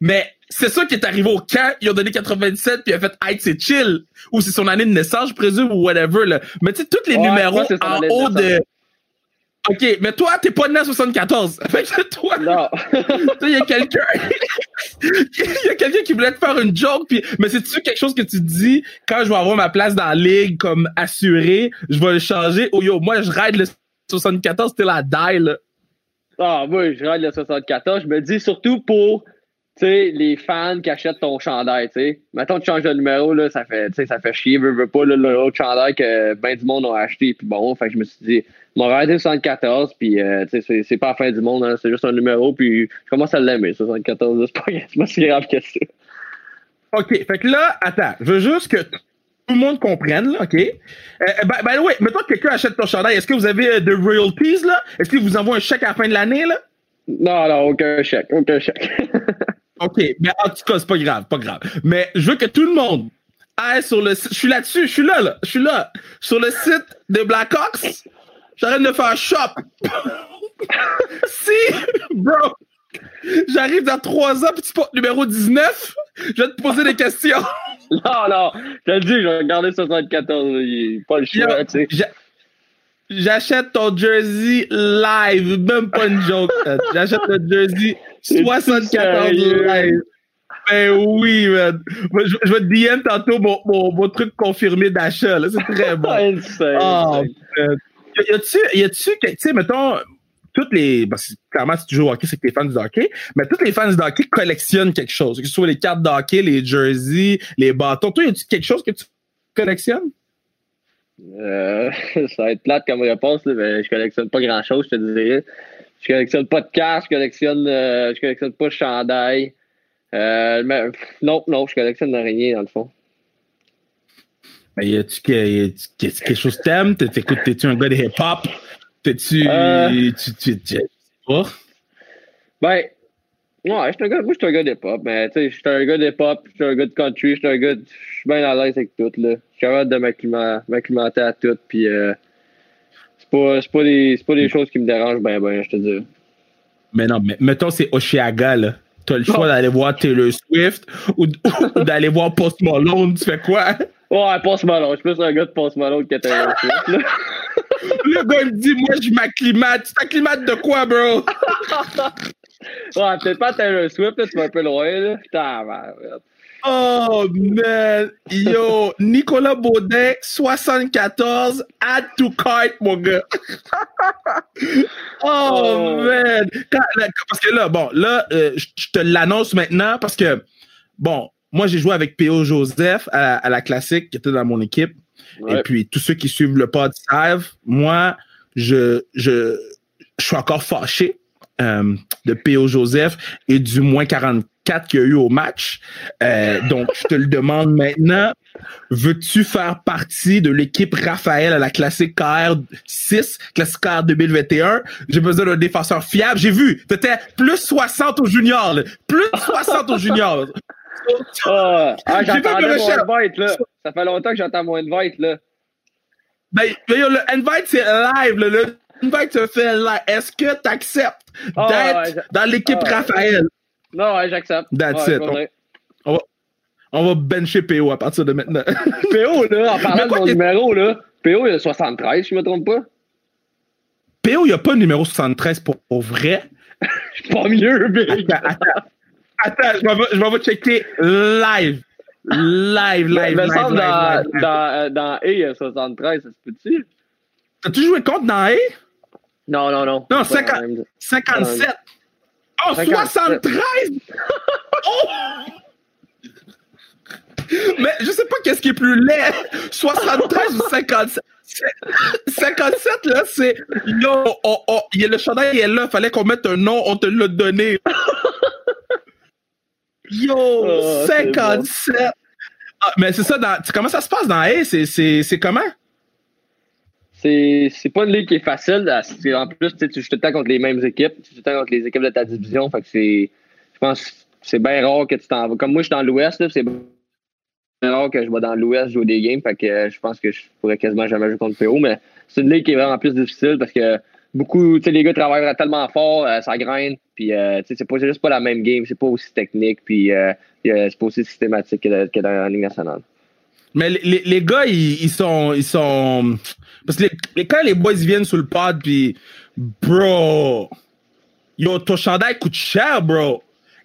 Mais 0.00 0.32
c'est 0.48 0.68
ça 0.68 0.86
qui 0.86 0.94
est 0.94 1.04
arrivé 1.04 1.28
au 1.30 1.38
camp, 1.38 1.74
ils 1.80 1.90
ont 1.90 1.94
donné 1.94 2.10
97, 2.10 2.84
puis 2.84 2.92
il 2.92 2.94
a 2.94 3.00
fait, 3.00 3.12
hey, 3.24 3.38
c'est 3.40 3.60
chill. 3.60 4.04
Ou 4.32 4.40
c'est 4.40 4.52
son 4.52 4.66
année 4.68 4.84
de 4.84 4.90
naissance, 4.92 5.30
je 5.30 5.34
présume, 5.34 5.70
ou 5.72 5.82
whatever, 5.82 6.24
là. 6.24 6.40
Mais 6.62 6.72
tu 6.72 6.82
sais, 6.82 6.88
tous 6.88 7.08
les 7.10 7.16
Ouais, 7.16 7.28
numéros 7.28 7.62
c'est 7.66 7.82
en 7.84 8.00
de 8.00 8.06
haut 8.10 8.28
de. 8.30 8.60
OK, 9.68 9.98
mais 10.00 10.12
toi, 10.12 10.38
t'es 10.40 10.50
pas 10.50 10.68
né 10.68 10.80
en 10.80 10.84
74. 10.84 11.58
Fait 11.68 11.82
que 11.82 12.02
toi, 12.08 12.38
Non. 12.38 12.68
il 13.42 13.50
y 13.50 13.56
a 13.56 13.60
quelqu'un. 13.62 13.98
Il 15.02 15.66
y 15.66 15.68
a 15.68 15.74
quelqu'un 15.74 16.02
qui 16.04 16.12
voulait 16.14 16.32
te 16.32 16.38
faire 16.38 16.58
une 16.58 16.74
joke, 16.74 17.06
puis, 17.08 17.22
mais 17.38 17.48
c'est-tu 17.48 17.80
quelque 17.82 17.98
chose 17.98 18.14
que 18.14 18.22
tu 18.22 18.40
dis 18.40 18.82
quand 19.06 19.24
je 19.24 19.28
vais 19.28 19.34
avoir 19.34 19.56
ma 19.56 19.68
place 19.68 19.94
dans 19.94 20.06
la 20.06 20.14
ligue 20.14 20.56
comme 20.58 20.88
assuré, 20.96 21.70
je 21.90 21.98
vais 21.98 22.14
le 22.14 22.18
changer? 22.18 22.68
Oh 22.72 22.82
yo, 22.82 23.00
moi 23.00 23.20
je 23.22 23.30
ride 23.30 23.56
le 23.56 23.66
74, 24.10 24.70
c'était 24.70 24.84
la 24.84 25.02
die, 25.02 25.38
là. 25.40 25.56
Ah, 26.38 26.66
moi, 26.68 26.92
je 26.94 27.04
règle 27.04 27.26
le 27.26 27.32
74. 27.32 28.02
Je 28.02 28.06
me 28.06 28.20
dis 28.20 28.38
surtout 28.38 28.80
pour, 28.80 29.24
tu 29.24 29.30
sais, 29.80 30.12
les 30.14 30.36
fans 30.36 30.80
qui 30.82 30.90
achètent 30.90 31.20
ton 31.20 31.38
chandail, 31.38 31.88
tu 31.88 31.94
sais. 32.00 32.20
Mettons, 32.34 32.58
tu 32.58 32.66
changes 32.66 32.82
de 32.82 32.92
numéro, 32.92 33.34
là, 33.34 33.50
ça 33.50 33.64
fait, 33.64 33.88
tu 33.88 33.94
sais, 33.94 34.06
ça 34.06 34.18
fait 34.20 34.32
chier, 34.32 34.58
veux, 34.58 34.72
veux 34.72 34.86
pas, 34.86 35.04
là, 35.04 35.16
l'autre 35.16 35.56
chandail 35.56 35.94
que 35.94 36.34
ben 36.34 36.56
du 36.56 36.64
monde 36.64 36.86
a 36.86 36.98
acheté, 37.00 37.34
puis 37.34 37.46
bon, 37.46 37.74
fait 37.74 37.86
que 37.86 37.92
je 37.94 37.98
me 37.98 38.04
suis 38.04 38.24
dit, 38.24 38.44
mon 38.76 38.86
raid 38.86 39.08
74, 39.10 39.94
puis, 39.98 40.20
euh, 40.20 40.44
tu 40.50 40.62
sais, 40.62 40.82
c'est- 40.82 40.96
pas 40.96 41.08
la 41.08 41.14
fin 41.14 41.30
du 41.32 41.40
monde, 41.40 41.64
hein, 41.64 41.74
c'est 41.80 41.90
juste 41.90 42.04
un 42.04 42.12
numéro, 42.12 42.52
puis 42.52 42.88
je 43.04 43.10
commence 43.10 43.34
à 43.34 43.40
l'aimer, 43.40 43.72
74, 43.72 44.38
là, 44.40 44.46
c'est 44.46 44.54
pas, 44.54 44.64
pas 44.98 45.06
si 45.06 45.26
grave 45.26 45.46
que 45.50 45.60
ça. 45.60 45.80
OK, 46.92 47.08
fait 47.26 47.38
que 47.38 47.46
là, 47.48 47.76
attends, 47.80 48.14
je 48.20 48.32
veux 48.32 48.38
juste 48.40 48.68
que 48.68 48.82
tout 48.82 49.54
le 49.54 49.56
monde 49.56 49.78
comprenne, 49.80 50.32
là, 50.32 50.42
OK? 50.42 50.54
Euh, 50.54 51.26
ben, 51.46 51.56
ben 51.64 51.80
ouais, 51.80 51.94
mettons 52.00 52.20
que 52.20 52.34
quelqu'un 52.34 52.50
achète 52.50 52.76
ton 52.76 52.86
chandail, 52.86 53.16
est-ce 53.16 53.26
que 53.26 53.34
vous 53.34 53.46
avez 53.46 53.68
euh, 53.68 53.80
de 53.80 53.94
royalties, 53.94 54.64
là? 54.66 54.82
Est-ce 54.98 55.08
qu'il 55.10 55.20
vous 55.20 55.36
envoie 55.36 55.56
un 55.56 55.60
chèque 55.60 55.82
à 55.82 55.88
la 55.88 55.94
fin 55.94 56.06
de 56.08 56.12
l'année, 56.12 56.44
là? 56.44 56.58
Non, 57.08 57.48
non, 57.48 57.60
aucun 57.68 58.02
chèque, 58.02 58.26
aucun 58.30 58.58
chèque. 58.58 58.90
OK, 59.80 60.02
mais 60.20 60.30
en 60.44 60.48
tout 60.48 60.64
cas, 60.66 60.78
c'est 60.78 60.88
pas 60.88 60.98
grave, 60.98 61.24
pas 61.28 61.38
grave. 61.38 61.60
Mais 61.84 62.10
je 62.14 62.30
veux 62.30 62.36
que 62.36 62.46
tout 62.46 62.64
le 62.64 62.74
monde 62.74 63.08
aille 63.56 63.82
sur 63.82 64.00
le 64.02 64.14
site. 64.14 64.32
Je 64.32 64.38
suis 64.38 64.48
là-dessus, 64.48 64.86
je 64.86 64.92
suis 64.92 65.06
là, 65.06 65.20
là. 65.20 65.38
Je 65.42 65.50
suis 65.50 65.62
là. 65.62 65.92
Sur 66.20 66.40
le 66.40 66.50
site 66.50 66.86
de 67.08 67.22
Blackhawks. 67.22 68.04
j'arrête 68.56 68.82
de 68.82 68.92
faire 68.92 69.16
shop. 69.16 69.54
si, 71.26 71.74
bro, 72.14 72.54
j'arrive 73.48 73.84
dans 73.84 73.98
trois 73.98 74.44
ans, 74.44 74.52
petit 74.54 74.72
porte 74.72 74.94
numéro 74.94 75.26
19, 75.26 75.94
je 76.16 76.42
vais 76.42 76.48
te 76.48 76.62
poser 76.62 76.84
des 76.84 76.94
questions. 76.94 77.42
Non, 77.90 78.28
non, 78.28 78.52
je 78.54 78.92
te 78.92 78.98
dis, 78.98 79.14
je 79.14 79.26
vais 79.26 79.38
regarder 79.38 79.72
74. 79.72 80.26
Il 80.60 81.02
pas 81.08 81.20
le 81.20 81.24
choix, 81.24 81.64
tu 81.64 81.86
sais. 81.88 82.12
J'achète 83.08 83.72
ton 83.72 83.96
jersey 83.96 84.66
live, 84.70 85.58
même 85.60 85.90
pas 85.90 86.06
une 86.06 86.20
joke. 86.20 86.50
J'achète 86.92 87.22
le 87.28 87.38
jersey 87.50 87.96
74 88.28 89.30
live. 89.32 90.02
Ben 90.70 90.90
oui, 90.90 91.48
man. 91.48 91.82
Je, 92.44 92.52
vais 92.52 92.60
te 92.60 92.64
DM 92.64 93.02
tantôt 93.02 93.38
mon, 93.38 93.60
mon, 93.64 94.08
truc 94.10 94.34
confirmé 94.36 94.90
d'achat. 94.90 95.38
C'est 95.50 95.74
très 95.74 95.96
bon. 95.96 96.10
oh, 96.60 97.24
y 98.28 98.34
a-tu, 98.34 98.58
y 98.74 98.84
a-tu, 98.84 99.10
tu 99.22 99.36
sais, 99.38 99.52
mettons, 99.52 99.96
toutes 100.52 100.72
les. 100.72 101.06
Ben, 101.06 101.16
clairement, 101.50 101.76
si 101.76 101.86
tu 101.86 101.94
joues 101.94 102.08
au 102.08 102.12
hockey, 102.12 102.26
c'est 102.26 102.36
que 102.36 102.46
t'es 102.46 102.52
fan 102.52 102.68
du 102.68 102.76
hockey, 102.76 103.10
mais 103.36 103.46
toutes 103.46 103.62
les 103.62 103.72
fans 103.72 103.90
du 103.90 104.00
hockey 104.00 104.24
collectionnent 104.24 104.92
quelque 104.92 105.12
chose. 105.12 105.40
Que 105.40 105.46
ce 105.46 105.52
soit 105.52 105.66
les 105.66 105.78
cartes 105.78 106.02
de 106.02 106.08
hockey, 106.08 106.42
les 106.42 106.64
jerseys, 106.64 107.38
les 107.56 107.72
bâtons. 107.72 108.10
Toi, 108.10 108.24
y 108.24 108.28
a-tu 108.28 108.44
quelque 108.44 108.64
chose 108.64 108.82
que 108.82 108.90
tu 108.90 109.04
collectionnes? 109.54 110.10
Euh, 111.40 111.90
ça 112.36 112.42
va 112.44 112.52
être 112.52 112.62
plate 112.62 112.84
comme 112.86 113.02
réponse, 113.02 113.44
mais 113.46 113.82
je 113.82 113.88
collectionne 113.88 114.30
pas 114.30 114.40
grand 114.40 114.62
chose, 114.62 114.86
je 114.90 114.96
te 114.96 115.12
dirais. 115.14 115.44
Je 116.00 116.12
collectionne 116.12 116.46
pas 116.46 116.60
de 116.60 116.68
cartes, 116.72 117.06
je 117.10 117.16
collectionne, 117.16 117.66
euh, 117.66 118.14
je 118.14 118.20
collectionne 118.20 118.52
pas 118.52 118.66
de 118.66 118.72
chandail. 118.72 119.52
Euh, 120.14 120.62
mais, 120.64 120.84
non, 121.22 121.44
non, 121.46 121.66
je 121.66 121.74
collectionne 121.74 122.14
rien 122.14 122.54
dans 122.54 122.62
le 122.62 122.66
fond. 122.66 122.90
Mais 124.76 124.86
y 124.86 124.96
a-tu 124.96 125.20
quelque 125.20 126.34
chose 126.34 126.56
que 126.56 126.62
t'aimes? 126.62 126.96
T'es-tu 126.96 127.66
un 127.66 127.74
gars 127.74 127.88
de 127.88 127.96
hip-hop? 127.96 128.46
T'es-tu. 129.02 129.44
Euh, 129.48 130.12
tu, 130.12 130.34
tu, 130.34 130.60
tu, 130.60 130.78
pas? 131.26 131.44
Ben, 132.62 132.84
ouais, 133.64 133.92
je 133.92 134.04
un 134.04 134.08
gars, 134.08 134.22
moi, 134.22 134.34
je 134.34 134.38
suis 134.38 134.46
un 134.46 134.52
gars 134.52 134.62
de 134.62 134.70
hip-hop, 134.70 135.00
mais 135.04 135.28
tu 135.28 135.34
sais, 135.34 135.50
je 135.50 135.54
suis 135.56 135.62
un 135.64 135.84
gars 135.84 135.98
de 135.98 136.06
hip-hop, 136.06 136.46
je 136.46 136.54
suis 136.54 136.64
un 136.64 136.74
gars 136.74 136.86
de 136.86 136.92
country, 136.92 137.34
je 137.34 137.38
suis 137.38 137.48
un 137.48 137.56
gars 137.56 137.74
de, 137.74 137.84
je 137.84 138.14
suis 138.18 138.28
bien 138.28 138.48
à 138.48 138.54
l'aise 138.54 138.76
avec 138.76 138.94
tout, 138.96 139.12
là. 139.16 139.30
Je 139.30 139.56
suis 139.56 139.60
capable 139.60 139.90
de 139.90 139.96
m'acclimater 140.68 141.20
à 141.20 141.32
tout, 141.32 141.58
puis 141.68 141.86
euh, 141.88 142.14
c'est 143.30 143.38
pas, 143.38 143.60
pas, 143.72 143.84
des, 143.84 144.20
pas 144.26 144.34
des 144.34 144.48
choses 144.48 144.70
qui 144.70 144.78
me 144.78 144.86
dérangent 144.86 145.20
ben, 145.20 145.40
ben, 145.40 145.62
je 145.62 145.70
te 145.70 145.76
dis. 145.76 146.06
Mais 146.92 147.06
non, 147.06 147.20
mais 147.22 147.36
mettons, 147.40 147.70
c'est 147.70 147.88
Oshiaga, 147.92 148.56
là. 148.56 148.74
T'as 149.06 149.18
le 149.18 149.24
choix 149.24 149.46
d'aller 149.48 149.68
voir 149.68 149.96
Taylor 149.96 150.30
Swift 150.32 150.86
ou, 151.16 151.26
d'aller 151.76 152.08
voir 152.08 152.34
Post 152.34 152.60
Malone, 152.60 153.14
tu 153.14 153.24
fais 153.24 153.38
quoi? 153.38 153.74
Ouais, 154.10 154.40
Post 154.42 154.64
Malone. 154.64 154.90
Je 154.90 154.96
suis 154.96 155.14
plus 155.14 155.24
un 155.24 155.32
gars 155.32 155.46
de 155.46 155.50
Post 155.50 155.76
Malone 155.76 156.06
que 156.06 156.16
Taylor 156.16 156.52
Swift, 156.58 156.88
là. 156.88 156.98
Le 158.04 158.24
gars 158.24 158.44
me 158.44 158.50
dit, 158.50 158.74
moi, 158.74 158.96
je 159.00 159.10
m'acclimate. 159.10 159.84
Tu 159.84 159.94
t'acclimates 159.94 160.44
de 160.44 160.54
quoi, 160.54 160.84
bro? 160.84 161.24
ouais, 162.96 163.18
peut-être 163.22 163.38
pas 163.38 163.52
Taylor 163.52 163.90
Swift, 163.90 164.18
là, 164.18 164.26
tu 164.26 164.36
vas 164.36 164.44
un 164.44 164.48
peu 164.48 164.62
loin, 164.62 164.90
là. 164.90 165.16
Putain, 165.16 165.64
Oh, 166.64 167.26
man. 167.32 168.10
Yo, 168.30 168.92
Nicolas 168.98 169.54
Baudet, 169.54 170.18
74, 170.22 171.64
add 171.80 172.04
to 172.16 172.30
cart, 172.30 172.72
mon 172.80 172.96
gars. 172.96 173.22
oh, 175.22 175.22
oh, 175.22 176.02
man. 176.02 176.48
parce 177.28 177.40
que 177.40 177.54
là, 177.54 177.68
bon, 177.68 177.88
là, 177.92 178.26
euh, 178.32 178.52
je 178.56 178.86
te 178.92 178.98
l'annonce 178.98 179.54
maintenant 179.54 179.98
parce 179.98 180.16
que, 180.16 180.44
bon, 180.98 181.30
moi, 181.52 181.66
j'ai 181.66 181.78
joué 181.78 181.94
avec 181.94 182.16
P.O. 182.16 182.44
Joseph 182.44 183.08
à, 183.12 183.48
la 183.48 183.60
classique 183.60 184.10
qui 184.10 184.18
était 184.18 184.32
dans 184.32 184.44
mon 184.44 184.60
équipe. 184.60 184.96
Et 185.48 185.62
puis, 185.62 185.86
tous 185.86 185.98
ceux 185.98 186.14
qui 186.14 186.28
suivent 186.28 186.56
le 186.56 186.70
pod 186.70 186.92
savent, 187.08 187.48
moi, 187.64 188.16
je, 188.56 189.02
je, 189.14 189.58
je 190.18 190.24
suis 190.24 190.36
encore 190.36 190.62
fâché 190.62 191.18
euh, 191.60 191.94
de 192.24 192.34
P.O. 192.34 192.68
Joseph 192.68 193.16
et 193.48 193.58
du 193.58 193.80
moins 193.80 194.06
44 194.06 194.88
qu'il 194.88 195.00
y 195.00 195.02
a 195.02 195.06
eu 195.06 195.14
au 195.14 195.28
match. 195.28 195.80
Euh, 196.22 196.60
donc, 196.68 196.88
je 196.94 197.04
te 197.04 197.14
le 197.14 197.26
demande 197.26 197.74
maintenant. 197.74 198.32
Veux-tu 198.90 199.44
faire 199.44 199.82
partie 199.84 200.42
de 200.42 200.50
l'équipe 200.50 200.94
Raphaël 200.94 201.52
à 201.52 201.58
la 201.58 201.70
classique 201.70 202.14
KR 202.16 202.56
6, 202.86 203.38
classique 203.54 203.80
KR 203.80 204.02
2021? 204.02 204.82
J'ai 205.08 205.20
besoin 205.20 205.46
d'un 205.46 205.56
défenseur 205.56 206.04
fiable. 206.04 206.38
J'ai 206.38 206.50
vu, 206.50 206.84
t'étais 206.86 207.18
plus 207.36 207.56
60 207.56 208.20
au 208.20 208.26
junior, 208.26 208.78
plus 209.06 209.24
60 209.34 209.90
au 209.90 209.98
junior. 209.98 210.46
Ah, 211.46 211.96
ah 212.06 212.22
mon 212.22 213.18
invite, 213.18 213.38
là. 213.38 213.48
Ça 213.84 213.92
fait 213.92 214.04
longtemps 214.04 214.30
que 214.30 214.36
j'attends 214.36 214.64
mon 214.64 214.76
invite, 214.76 215.18
là. 215.18 215.38
Ben, 216.52 216.72
le 216.88 217.32
invite, 217.32 217.66
c'est 217.66 217.84
live, 217.84 218.34
Le 218.36 218.78
invite 219.02 219.32
se 219.32 219.46
fait 219.46 219.74
live. 219.74 220.00
Est-ce 220.06 220.32
que 220.32 220.60
tu 220.60 220.68
acceptes 220.68 221.26
ah, 221.56 222.02
d'être 222.04 222.26
dans 222.32 222.50
l'équipe 222.50 222.78
ah, 222.86 222.96
Raphaël? 222.96 223.46
Non, 223.92 224.16
ouais, 224.16 224.28
j'accepte. 224.28 224.68
That's 224.76 225.06
it. 225.08 225.20
On, 226.04 226.12
va, 226.14 226.18
on 226.92 227.06
va 227.06 227.14
bencher 227.14 227.62
PO 227.62 227.90
à 227.90 227.98
partir 227.98 228.24
de 228.24 228.32
maintenant. 228.32 228.62
PO, 229.10 229.44
là, 229.50 229.74
en 229.74 229.78
parlant 229.78 230.06
de 230.06 230.14
mon 230.14 230.26
numéro, 230.26 230.74
là, 230.74 231.00
PO, 231.22 231.46
il 231.46 231.54
a 231.54 231.58
73, 231.58 232.22
si 232.22 232.30
je 232.30 232.34
me 232.34 232.42
trompe 232.42 232.66
pas. 232.66 232.80
PO, 234.22 234.44
il 234.44 234.48
n'y 234.48 234.52
a 234.52 234.58
pas 234.58 234.72
le 234.72 234.78
numéro 234.78 235.04
73 235.04 235.60
pour, 235.60 235.76
pour 235.88 236.02
vrai? 236.02 236.44
Je 237.14 237.22
suis 237.22 237.34
pas 237.34 237.48
mieux, 237.48 237.88
big. 237.88 238.30
Attends, 238.32 238.48
attends. 238.48 238.88
Attends, 239.44 239.78
je 239.80 240.20
vais, 240.20 240.38
je 240.38 240.42
checker 240.42 240.84
live. 241.00 241.82
Live, 242.24 243.08
live, 243.08 243.36
live. 243.36 243.36
Me 243.36 243.46
semble 243.46 243.76
dans, 243.76 244.24
dans, 244.40 244.92
dans 244.92 245.12
A, 245.14 245.26
il 245.26 245.38
y 245.38 245.44
a 245.44 245.54
73, 245.54 246.22
ça 246.22 246.28
se 246.28 246.34
peut-tu? 246.44 246.86
T'as-tu 247.62 247.82
joué 247.84 248.02
contre 248.02 248.26
dans 248.26 248.46
A? 248.46 248.56
Non, 249.48 249.70
non, 249.70 249.86
non. 249.86 250.06
Non, 250.10 250.24
50, 250.24 250.84
57. 250.98 251.74
Oh, 252.66 252.74
73! 252.74 253.62
oh! 254.86 255.08
Mais 257.78 257.94
je 258.00 258.10
sais 258.10 258.26
pas 258.26 258.36
qu'est-ce 258.44 258.60
qui 258.60 258.68
est 258.68 258.74
plus 258.74 259.02
laid, 259.06 259.32
73 259.70 260.54
ou 260.54 260.68
57. 260.68 261.24
57, 262.28 263.06
là, 263.06 263.22
c'est. 263.26 263.56
Yo, 263.86 264.24
oh, 264.44 264.58
oh, 264.66 264.80
le 264.94 265.16
chandail 265.16 265.58
est 265.58 265.66
là, 265.66 265.88
fallait 265.88 266.10
qu'on 266.10 266.24
mette 266.24 266.44
un 266.44 266.56
nom, 266.56 266.82
on 266.84 266.96
te 266.96 267.06
l'a 267.06 267.28
donné. 267.28 267.78
Yo, 270.10 271.06
57. 271.06 271.96
Ah, 272.80 272.92
mais 272.98 273.12
c'est 273.12 273.22
ça, 273.22 273.38
dans, 273.38 273.56
comment 273.72 273.88
ça 273.88 274.00
se 274.02 274.08
passe 274.08 274.28
dans 274.28 274.40
A? 274.40 274.64
C'est 274.64 275.38
comment? 275.40 275.60
C'est 277.20 277.92
pas 277.92 278.04
une 278.04 278.12
ligue 278.12 278.28
qui 278.28 278.36
est 278.36 278.44
facile. 278.44 278.88
En 279.34 279.46
plus, 279.48 279.76
tu 279.76 279.86
joues 280.00 280.08
tout 280.08 280.16
le 280.16 280.20
temps 280.20 280.32
contre 280.32 280.48
les 280.48 280.60
mêmes 280.60 280.84
équipes. 280.84 281.14
Tu 281.22 281.30
joues 281.30 281.42
tout 281.42 281.42
le 281.46 281.52
temps 281.52 281.58
contre 281.58 281.72
les 281.72 281.86
équipes 281.86 282.02
de 282.02 282.10
ta 282.10 282.24
division. 282.24 282.70
Fait 282.70 282.80
que 282.80 282.86
c'est. 282.86 283.30
Je 283.74 283.78
pense 283.80 284.04
que 284.04 284.10
c'est 284.42 284.60
bien 284.60 284.86
rare 284.86 285.06
que 285.06 285.16
tu 285.16 285.26
t'en 285.26 285.48
vas. 285.48 285.56
Comme 285.56 285.72
moi, 285.72 285.82
je 285.82 285.86
suis 285.86 285.90
dans 285.90 286.02
l'Ouest, 286.02 286.48
c'est 286.48 286.62
bien 286.62 286.80
rare 287.82 288.10
que 288.10 288.24
je 288.24 288.30
vais 288.30 288.40
dans 288.40 288.54
l'Ouest 288.54 288.90
jouer 288.90 289.04
des 289.04 289.20
games. 289.20 289.40
Fait 289.42 289.56
que 289.56 289.66
euh, 289.66 289.90
je 289.90 289.98
pense 289.98 290.20
que 290.20 290.30
je 290.30 290.42
pourrais 290.60 290.78
quasiment 290.78 291.08
jamais 291.08 291.28
jouer 291.28 291.38
contre 291.38 291.58
PO. 291.58 291.78
Mais 291.78 291.98
c'est 292.28 292.42
une 292.42 292.50
ligue 292.50 292.64
qui 292.64 292.72
est 292.72 292.76
vraiment 292.76 292.98
plus 292.98 293.14
difficile 293.14 293.56
parce 293.58 293.72
que 293.72 293.98
beaucoup, 294.32 294.78
tu 294.78 294.84
sais, 294.84 294.90
les 294.92 295.02
gars 295.02 295.12
travaillent 295.12 295.56
tellement 295.56 295.88
fort, 295.88 296.24
euh, 296.24 296.40
ça 296.40 296.56
graine, 296.56 296.96
puis 297.16 297.32
euh, 297.32 297.62
tu 297.62 297.74
sais, 297.74 297.84
c'est 297.88 298.06
juste 298.06 298.20
pas 298.20 298.28
la 298.28 298.40
même 298.40 298.62
game, 298.62 298.84
c'est 298.86 298.98
pas 298.98 299.06
aussi 299.06 299.32
technique, 299.32 299.80
puis 299.84 300.10
c'est 300.62 300.98
pas 300.98 301.06
aussi 301.06 301.24
systématique 301.24 301.82
que, 301.82 302.20
dans 302.20 302.30
la 302.30 302.48
Ligue 302.48 302.60
nationale. 302.60 303.00
Mais 303.74 303.90
les, 303.90 304.22
les 304.24 304.42
gars, 304.42 304.66
ils, 304.66 305.10
sont, 305.10 305.52
ils 305.52 305.64
sont, 305.64 306.38
parce 306.86 306.98
que 306.98 307.04
les, 307.36 307.46
quand 307.46 307.62
les 307.62 307.74
boys 307.74 307.92
viennent 307.94 308.24
sur 308.24 308.36
le 308.36 308.46
pod, 308.46 308.82
puis 308.82 309.16
bro, 309.56 310.70
yo, 311.58 311.78
ton 311.78 311.96
chandail 311.96 312.38
coûte 312.38 312.54
cher, 312.54 313.02
bro. 313.02 313.42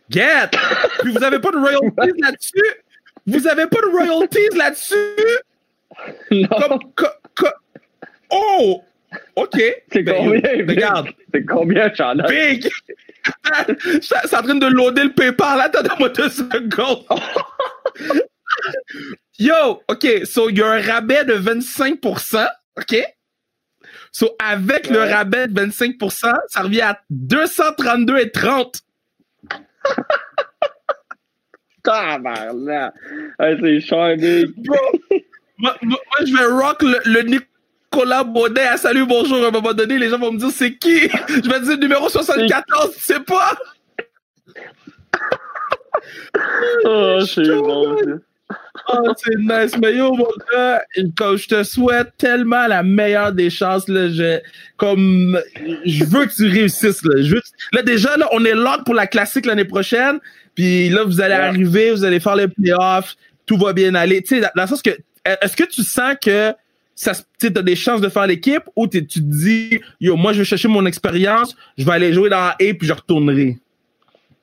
Get! 0.09 0.51
Puis 1.01 1.11
vous 1.11 1.23
avez 1.23 1.39
pas 1.39 1.51
de 1.51 1.57
royalties 1.57 2.21
là-dessus? 2.21 2.73
Vous 3.25 3.47
avez 3.47 3.67
pas 3.67 3.81
de 3.81 3.91
royalties 3.91 4.57
là-dessus? 4.57 4.95
Non. 6.31 6.79
oh! 8.29 8.83
OK. 9.35 9.61
C'est 9.91 10.03
ben, 10.03 10.15
combien? 10.17 10.41
Regarde. 10.67 11.09
C'est 11.33 11.45
combien, 11.45 11.93
Charlotte? 11.93 12.29
Big! 12.29 12.69
C'est 14.01 14.35
en 14.35 14.41
train 14.41 14.55
de 14.55 14.65
loader 14.67 15.03
le 15.03 15.13
PayPal. 15.13 15.57
Là, 15.57 15.63
attends-moi 15.65 16.09
deux 16.09 16.29
secondes. 16.29 17.05
Yo, 19.39 19.81
OK. 19.87 20.25
So, 20.25 20.49
il 20.49 20.57
y 20.57 20.61
a 20.61 20.67
un 20.67 20.81
rabais 20.81 21.25
de 21.25 21.33
25%. 21.33 22.47
OK? 22.77 22.95
So, 24.11 24.35
avec 24.39 24.89
le 24.89 24.99
rabais 24.99 25.47
de 25.47 25.59
25%, 25.59 26.33
ça 26.47 26.61
revient 26.61 26.81
à 26.81 26.99
232,30. 27.11 28.81
Tabarnak! 31.83 32.93
c'est 33.39 33.81
cher, 33.81 34.15
big. 34.15 34.53
moi, 35.57 35.75
moi, 35.81 35.99
je 36.25 36.37
vais 36.37 36.45
rock 36.45 36.81
le, 36.81 36.99
le 37.05 37.21
Nicolas 37.23 38.23
Baudet 38.23 38.61
à 38.61 38.77
Salut 38.77 39.05
Bonjour 39.05 39.43
à 39.43 39.47
un 39.47 39.51
moment 39.51 39.73
donné, 39.73 39.99
les 39.99 40.07
gens 40.09 40.17
vont 40.17 40.31
me 40.31 40.39
dire 40.39 40.51
c'est 40.51 40.77
qui? 40.77 41.09
Je 41.27 41.49
vais 41.49 41.59
dire 41.59 41.77
numéro 41.77 42.07
74, 42.07 42.95
tu 42.95 42.99
sais 43.01 43.19
pas? 43.19 43.57
Oh, 46.85 47.19
c'est 47.25 47.43
bon. 47.43 47.97
Oh, 48.91 49.13
c'est 49.17 49.37
nice. 49.37 49.77
Mais 49.81 49.95
yo, 49.95 50.13
mon 50.13 50.27
gars, 50.51 50.81
comme 51.15 51.37
je 51.37 51.47
te 51.47 51.63
souhaite 51.63 52.09
tellement 52.17 52.67
la 52.67 52.83
meilleure 52.83 53.31
des 53.31 53.49
chances, 53.49 53.87
là, 53.87 54.09
je, 54.09 54.39
comme, 54.77 55.39
je 55.85 56.03
veux 56.03 56.25
que 56.25 56.33
tu 56.35 56.47
réussisses, 56.47 57.03
là. 57.05 57.21
Je 57.21 57.35
veux 57.35 57.41
là, 57.71 57.81
déjà, 57.81 58.17
là, 58.17 58.27
on 58.33 58.43
est 58.43 58.53
lock 58.53 58.83
pour 58.85 58.93
la 58.95 59.07
classique 59.07 59.45
l'année 59.45 59.65
prochaine. 59.65 60.19
Puis 60.55 60.89
là, 60.89 61.03
vous 61.03 61.21
allez 61.21 61.33
Ouais. 61.35 61.39
arriver, 61.41 61.91
vous 61.91 62.03
allez 62.03 62.19
faire 62.19 62.35
les 62.35 62.47
playoffs, 62.47 63.15
tout 63.45 63.57
va 63.57 63.73
bien 63.73 63.95
aller. 63.95 64.21
Tu 64.21 64.35
sais, 64.35 64.41
dans, 64.41 64.49
dans 64.55 64.63
le 64.63 64.67
sens 64.67 64.81
que, 64.81 64.91
est-ce 65.41 65.55
que 65.55 65.63
tu 65.63 65.81
sens 65.83 66.15
que 66.21 66.53
ça, 66.95 67.13
tu 67.39 67.47
as 67.47 67.61
des 67.61 67.75
chances 67.75 68.01
de 68.01 68.09
faire 68.09 68.27
l'équipe 68.27 68.63
ou 68.75 68.87
tu 68.87 69.05
te 69.05 69.19
dis, 69.19 69.79
yo, 69.99 70.15
moi, 70.15 70.33
je 70.33 70.39
vais 70.39 70.45
chercher 70.45 70.67
mon 70.67 70.85
expérience, 70.85 71.55
je 71.77 71.85
vais 71.85 71.91
aller 71.93 72.13
jouer 72.13 72.29
dans 72.29 72.37
A 72.37 72.55
puis 72.57 72.77
je 72.87 72.93
retournerai? 72.93 73.57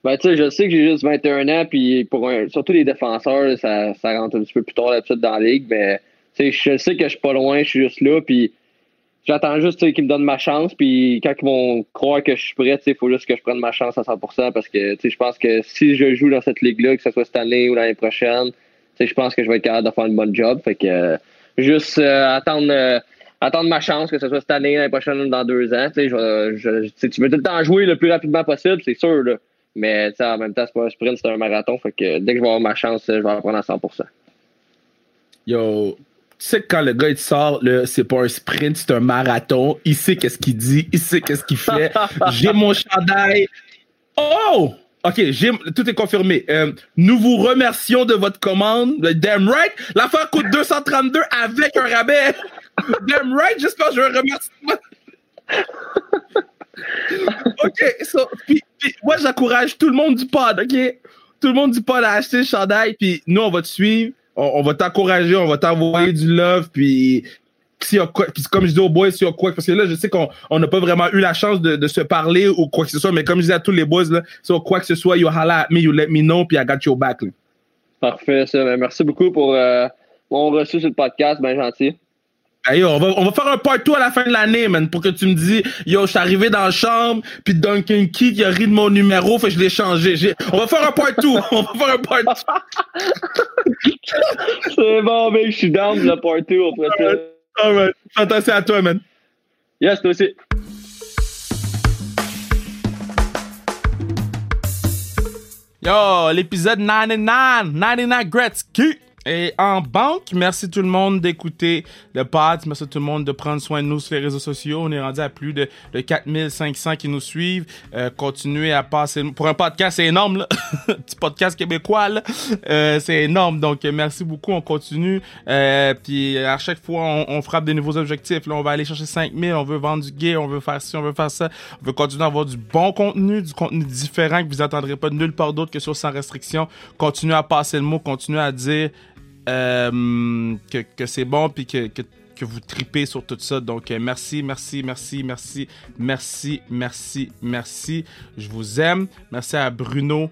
Ben, 0.03 0.17
tu 0.17 0.29
sais, 0.29 0.37
je 0.37 0.49
sais 0.49 0.65
que 0.65 0.71
j'ai 0.71 0.89
juste 0.91 1.05
21 1.05 1.49
ans, 1.49 1.67
puis 1.67 2.05
pour 2.05 2.29
un- 2.29 2.49
surtout 2.49 2.73
les 2.73 2.85
défenseurs, 2.85 3.59
ça, 3.59 3.93
ça 3.95 4.19
rentre 4.19 4.37
un 4.37 4.43
petit 4.43 4.55
peu 4.55 4.63
plus 4.63 4.75
tard 4.75 4.91
d'habitude 4.91 5.21
dans 5.21 5.33
la 5.39 5.41
ligue, 5.41 5.67
mais 5.69 6.01
je 6.39 6.77
sais 6.79 6.97
que 6.97 7.05
je 7.05 7.09
suis 7.11 7.19
pas 7.19 7.35
loin, 7.35 7.63
je 7.63 7.69
suis 7.69 7.83
juste 7.83 8.01
là, 8.01 8.21
puis 8.23 8.53
j'attends 9.27 9.61
juste 9.61 9.93
qu'ils 9.93 10.05
me 10.05 10.09
donnent 10.09 10.25
ma 10.25 10.39
chance, 10.39 10.75
puis 10.75 11.21
quand 11.23 11.35
ils 11.41 11.45
vont 11.45 11.85
croire 11.93 12.23
que 12.23 12.35
je 12.35 12.41
suis 12.43 12.55
prêt, 12.55 12.81
il 12.87 12.95
faut 12.95 13.11
juste 13.11 13.27
que 13.27 13.37
je 13.37 13.43
prenne 13.43 13.59
ma 13.59 13.73
chance 13.73 13.99
à 13.99 14.03
100%, 14.03 14.53
parce 14.53 14.69
que 14.69 14.97
je 15.03 15.17
pense 15.17 15.37
que 15.37 15.61
si 15.63 15.95
je 15.97 16.15
joue 16.15 16.31
dans 16.31 16.41
cette 16.41 16.63
ligue-là, 16.63 16.97
que 16.97 17.03
ce 17.03 17.11
soit 17.11 17.27
cette 17.27 17.37
année 17.37 17.69
ou 17.69 17.75
l'année 17.75 17.95
prochaine, 17.95 18.53
je 18.99 19.15
pense 19.15 19.35
que 19.35 19.45
je 19.45 19.49
vais 19.51 19.57
être 19.57 19.65
capable 19.65 19.87
de 19.87 19.93
faire 19.93 20.07
une 20.07 20.17
bonne 20.17 20.35
job, 20.35 20.61
fait 20.65 20.75
que 20.77 21.17
juste 21.59 21.99
euh, 21.99 22.37
attendre... 22.37 22.71
euh, 22.71 22.99
attendre 23.43 23.71
ma 23.71 23.81
chance, 23.81 24.11
que 24.11 24.19
ce 24.19 24.29
soit 24.29 24.41
cette 24.41 24.51
année, 24.51 24.77
l'année 24.77 24.91
prochaine 24.91 25.19
ou 25.21 25.27
dans 25.29 25.45
deux 25.47 25.73
ans. 25.73 25.89
Je 25.97 26.03
je- 26.57 27.07
tu 27.09 27.21
veux 27.23 27.31
tout 27.31 27.37
le 27.39 27.43
temps 27.43 27.63
jouer 27.65 27.87
le 27.87 27.97
plus 27.97 28.11
rapidement 28.11 28.45
possible, 28.45 28.83
c'est 28.85 28.93
sûr. 28.99 29.23
Là. 29.23 29.37
Mais 29.77 30.13
en 30.21 30.39
même 30.39 30.55
temps, 30.55 30.65
c'est 30.67 30.73
pas 30.73 30.87
un 30.87 30.91
sprint, 30.91 31.19
c'est 31.19 31.31
un 31.31 31.37
marathon. 31.37 31.79
Fait 31.79 31.93
que 31.93 32.19
dès 32.19 32.33
que 32.33 32.39
je 32.39 32.43
vais 32.43 32.49
avoir 32.49 32.61
ma 32.61 32.75
chance, 32.75 33.05
je 33.07 33.13
vais 33.13 33.31
en 33.31 33.41
prendre 33.41 33.59
à 33.59 33.63
100%. 33.63 34.03
Yo, 35.47 35.97
tu 36.39 36.47
sais 36.47 36.63
que 36.63 36.67
quand 36.69 36.83
le 36.83 36.93
gars 36.93 37.09
il 37.09 37.15
te 37.15 37.21
sort, 37.21 37.63
c'est 37.87 38.05
pas 38.05 38.23
un 38.23 38.29
sprint, 38.29 38.77
c'est 38.77 38.91
un 38.93 39.01
marathon. 39.01 39.79
Il 39.85 39.95
sait 39.95 40.17
qu'est-ce 40.17 40.39
qu'il 40.39 40.57
dit, 40.57 40.89
il 40.93 40.99
sait 40.99 41.21
qu'est-ce 41.21 41.45
qu'il 41.45 41.57
fait. 41.57 41.93
J'ai 42.31 42.53
mon 42.53 42.73
chandail. 42.73 43.47
Oh! 44.17 44.75
OK, 45.03 45.21
tout 45.75 45.89
est 45.89 45.95
confirmé. 45.95 46.45
Euh, 46.51 46.73
nous 46.97 47.19
vous 47.19 47.39
remercions 47.39 48.05
de 48.05 48.13
votre 48.15 48.39
commande. 48.39 48.95
Le 49.03 49.15
Damn 49.15 49.49
right. 49.49 49.73
L'affaire 49.95 50.29
coûte 50.31 50.47
232 50.53 51.21
avec 51.43 51.77
un 51.77 51.89
rabais. 51.89 52.35
Damn 53.09 53.35
right, 53.35 53.59
j'espère 53.59 53.89
que 53.89 53.95
je 53.95 54.01
vais 54.01 54.19
remercier. 54.19 54.53
OK, 57.65 58.27
puis, 58.47 58.63
moi, 59.03 59.17
j'encourage 59.19 59.77
tout 59.77 59.89
le 59.89 59.95
monde 59.95 60.15
du 60.15 60.27
pod, 60.27 60.61
OK? 60.61 60.99
Tout 61.41 61.49
le 61.49 61.55
monde 61.55 61.73
du 61.73 61.83
pod 61.83 62.03
à 62.05 62.13
acheter 62.13 62.39
le 62.39 62.45
chandail, 62.45 62.95
puis 62.95 63.23
nous, 63.27 63.41
on 63.41 63.51
va 63.51 63.63
te 63.63 63.67
suivre, 63.67 64.13
on, 64.37 64.51
on 64.55 64.63
va 64.63 64.75
t'encourager, 64.75 65.37
on 65.37 65.47
va 65.47 65.59
t'envoyer 65.59 66.13
du 66.13 66.27
love, 66.27 66.71
puis 66.71 67.25
quoi, 68.13 68.27
puis 68.27 68.43
comme 68.45 68.67
je 68.67 68.73
dis 68.73 68.81
aux 68.81 68.89
boys, 68.89 69.09
y 69.21 69.25
a 69.25 69.33
quoi, 69.33 69.53
parce 69.53 69.67
que 69.67 69.73
là, 69.73 69.87
je 69.87 69.95
sais 69.95 70.09
qu'on 70.09 70.29
on 70.51 70.59
n'a 70.59 70.69
pas 70.69 70.81
vraiment 70.81 71.09
eu 71.13 71.21
la 71.21 71.33
chance 71.33 71.61
de, 71.61 71.87
se 71.87 72.01
parler 72.01 72.49
ou 72.49 72.69
quoi 72.69 72.85
que 72.85 72.91
ce 72.91 72.99
soit, 72.99 73.13
mais 73.13 73.25
comme 73.25 73.41
je 73.41 73.47
dis 73.47 73.53
à 73.53 73.61
tous 73.61 73.73
les 73.73 73.85
boys, 73.85 74.05
là, 74.11 74.23
y 74.49 74.53
a 74.53 74.61
quoi 74.61 74.81
que 74.81 74.87
ce 74.87 74.95
soit, 74.95 75.17
you 75.17 75.29
holla 75.29 75.61
at 75.61 75.67
me, 75.71 75.81
you 75.81 75.93
let 75.93 76.09
me 76.09 76.21
know, 76.21 76.45
puis 76.45 76.59
I 76.59 76.65
got 76.65 76.79
your 76.85 76.97
back. 76.97 77.21
Parfait. 78.01 78.45
Ben, 78.53 78.77
merci 78.77 79.05
beaucoup 79.05 79.31
pour 79.31 79.55
euh, 79.55 79.87
mon 80.31 80.51
reçu 80.51 80.81
sur 80.81 80.89
le 80.89 80.95
podcast, 80.95 81.41
bien 81.41 81.55
gentil. 81.55 81.97
Hey, 82.67 82.85
on, 82.85 82.99
va, 82.99 83.15
on 83.17 83.25
va 83.25 83.33
faire 83.33 83.49
un 83.49 83.57
part 83.57 83.79
2 83.83 83.95
à 83.95 83.99
la 83.99 84.11
fin 84.11 84.23
de 84.23 84.31
l'année, 84.31 84.69
man, 84.69 84.91
pour 84.91 85.01
que 85.01 85.09
tu 85.09 85.27
me 85.27 85.33
dis, 85.33 85.63
yo, 85.87 86.03
je 86.03 86.11
suis 86.11 86.19
arrivé 86.19 86.51
dans 86.51 86.65
la 86.65 86.71
chambre, 86.71 87.23
puis 87.43 87.55
Duncan 87.55 88.07
Key 88.13 88.33
qui 88.33 88.45
a 88.45 88.51
ri 88.51 88.67
de 88.67 88.73
mon 88.73 88.91
numéro, 88.91 89.39
fait 89.39 89.49
que 89.49 89.55
je 89.55 89.59
l'ai 89.59 89.71
changé. 89.71 90.35
On 90.53 90.59
va 90.59 90.67
faire 90.67 90.87
un 90.87 90.93
part 90.93 91.13
2. 91.19 91.29
on 91.53 91.63
va 91.63 91.73
faire 91.73 91.95
un 91.95 91.99
part 91.99 92.19
2. 92.23 93.91
c'est 94.75 95.03
bon, 95.03 95.31
mec, 95.31 95.53
je 95.53 95.57
suis 95.57 95.71
down 95.71 95.99
le 95.99 96.21
party 96.21 96.59
au 96.59 96.75
prochain. 96.75 97.17
Alright. 97.63 97.95
Fantastique 98.15 98.53
à 98.53 98.61
toi, 98.61 98.83
man. 98.83 99.01
Yes, 99.81 100.03
toi 100.03 100.11
aussi. 100.11 100.35
Yo, 105.83 106.31
l'épisode 106.35 106.79
99, 106.81 107.73
99 107.73 108.25
Gretzky 108.27 108.99
est 109.27 109.55
en 109.59 109.81
banque. 109.81 110.33
Merci 110.33 110.71
tout 110.71 110.83
le 110.83 110.89
monde 110.89 111.21
d'écouter 111.21 111.85
le 112.15 112.25
pod. 112.25 112.61
Merci 112.67 112.87
tout 112.87 112.99
le 112.99 113.05
monde 113.05 113.25
de 113.25 113.33
prendre 113.33 113.61
soin 113.61 113.83
de 113.83 113.89
nous 113.89 114.01
sur 114.01 114.15
les 114.15 114.21
réseaux 114.21 114.39
sociaux. 114.39 114.81
On 114.83 114.93
est 114.93 115.01
rendu 115.01 115.21
à 115.21 115.29
plus 115.29 115.53
de, 115.53 115.69
de 115.93 116.01
4500 116.01 116.97
qui 116.97 117.09
nous 117.09 117.21
suivent. 117.21 117.67
Euh, 117.95 118.11
continuez 118.15 118.73
à 118.73 118.83
passer. 118.83 119.23
Pour 119.33 119.47
un 119.49 119.55
podcast, 119.55 119.97
c'est 119.97 120.07
énorme, 120.07 120.39
là. 120.39 120.49
Petit 120.87 121.17
podcast 121.17 121.59
québécois, 121.59 122.09
là. 122.09 122.23
Euh, 122.69 122.99
c'est 123.01 123.25
énorme. 123.25 123.61
Donc, 123.61 123.85
euh, 123.85 123.93
merci 123.93 124.25
beaucoup. 124.25 124.53
On 124.53 124.61
continue. 124.61 125.21
Euh, 125.49 125.95
puis 125.95 126.39
à 126.39 126.59
chaque 126.59 126.83
fois, 126.83 127.03
on, 127.03 127.27
on 127.29 127.43
frappe 127.43 127.65
des 127.65 127.75
nouveaux 127.75 127.97
objectifs. 127.97 128.47
Là, 128.47 128.55
on 128.55 128.63
va 128.63 128.73
aller 128.73 128.85
chercher 128.85 129.07
5000. 129.07 129.53
On 129.53 129.65
veut 129.65 129.77
vendre 129.77 130.05
du 130.05 130.13
gay. 130.13 130.37
On 130.37 130.47
veut 130.47 130.61
faire 130.61 130.81
ci, 130.81 130.97
on 130.97 131.03
veut 131.03 131.13
faire 131.13 131.31
ça. 131.31 131.51
On 131.83 131.87
veut 131.87 131.93
continuer 131.93 132.25
à 132.25 132.27
avoir 132.27 132.47
du 132.47 132.57
bon 132.57 132.93
contenu, 132.93 133.43
du 133.43 133.53
contenu 133.53 133.85
différent 133.85 134.43
que 134.43 134.49
vous 134.49 134.63
n'entendrez 134.63 134.97
pas 134.97 135.11
nulle 135.11 135.33
part 135.33 135.53
d'autre 135.53 135.71
que 135.71 135.79
sur 135.79 135.95
Sans 135.95 136.11
Restriction. 136.11 136.69
Continuez 136.97 137.35
à 137.35 137.43
passer 137.43 137.77
le 137.77 137.83
mot. 137.83 137.99
Continuez 137.99 138.41
à 138.41 138.53
dire 138.53 138.91
euh, 139.49 140.57
que, 140.71 140.79
que 140.97 141.07
c'est 141.07 141.25
bon 141.25 141.49
puis 141.49 141.67
que, 141.67 141.87
que, 141.89 142.03
que 142.37 142.45
vous 142.45 142.61
tripez 142.61 143.07
sur 143.07 143.25
tout 143.25 143.37
ça. 143.39 143.61
Donc, 143.61 143.91
euh, 143.91 143.99
merci, 144.01 144.43
merci, 144.43 144.83
merci, 144.83 145.23
merci, 145.23 145.69
merci, 145.99 146.63
merci, 146.71 147.33
merci. 147.43 148.05
Je 148.37 148.49
vous 148.49 148.81
aime. 148.81 149.07
Merci 149.31 149.57
à 149.57 149.71
Bruno, 149.71 150.31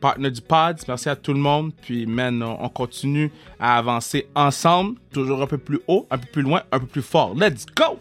partenaire 0.00 0.32
du 0.32 0.40
pod. 0.40 0.76
Merci 0.88 1.08
à 1.08 1.16
tout 1.16 1.32
le 1.32 1.40
monde. 1.40 1.72
Puis, 1.82 2.06
man, 2.06 2.42
on, 2.42 2.64
on 2.64 2.68
continue 2.68 3.30
à 3.58 3.78
avancer 3.78 4.28
ensemble, 4.34 4.96
toujours 5.12 5.42
un 5.42 5.46
peu 5.46 5.58
plus 5.58 5.80
haut, 5.88 6.06
un 6.10 6.18
peu 6.18 6.26
plus 6.32 6.42
loin, 6.42 6.62
un 6.72 6.78
peu 6.78 6.86
plus 6.86 7.02
fort. 7.02 7.34
Let's 7.34 7.66
go! 7.66 7.98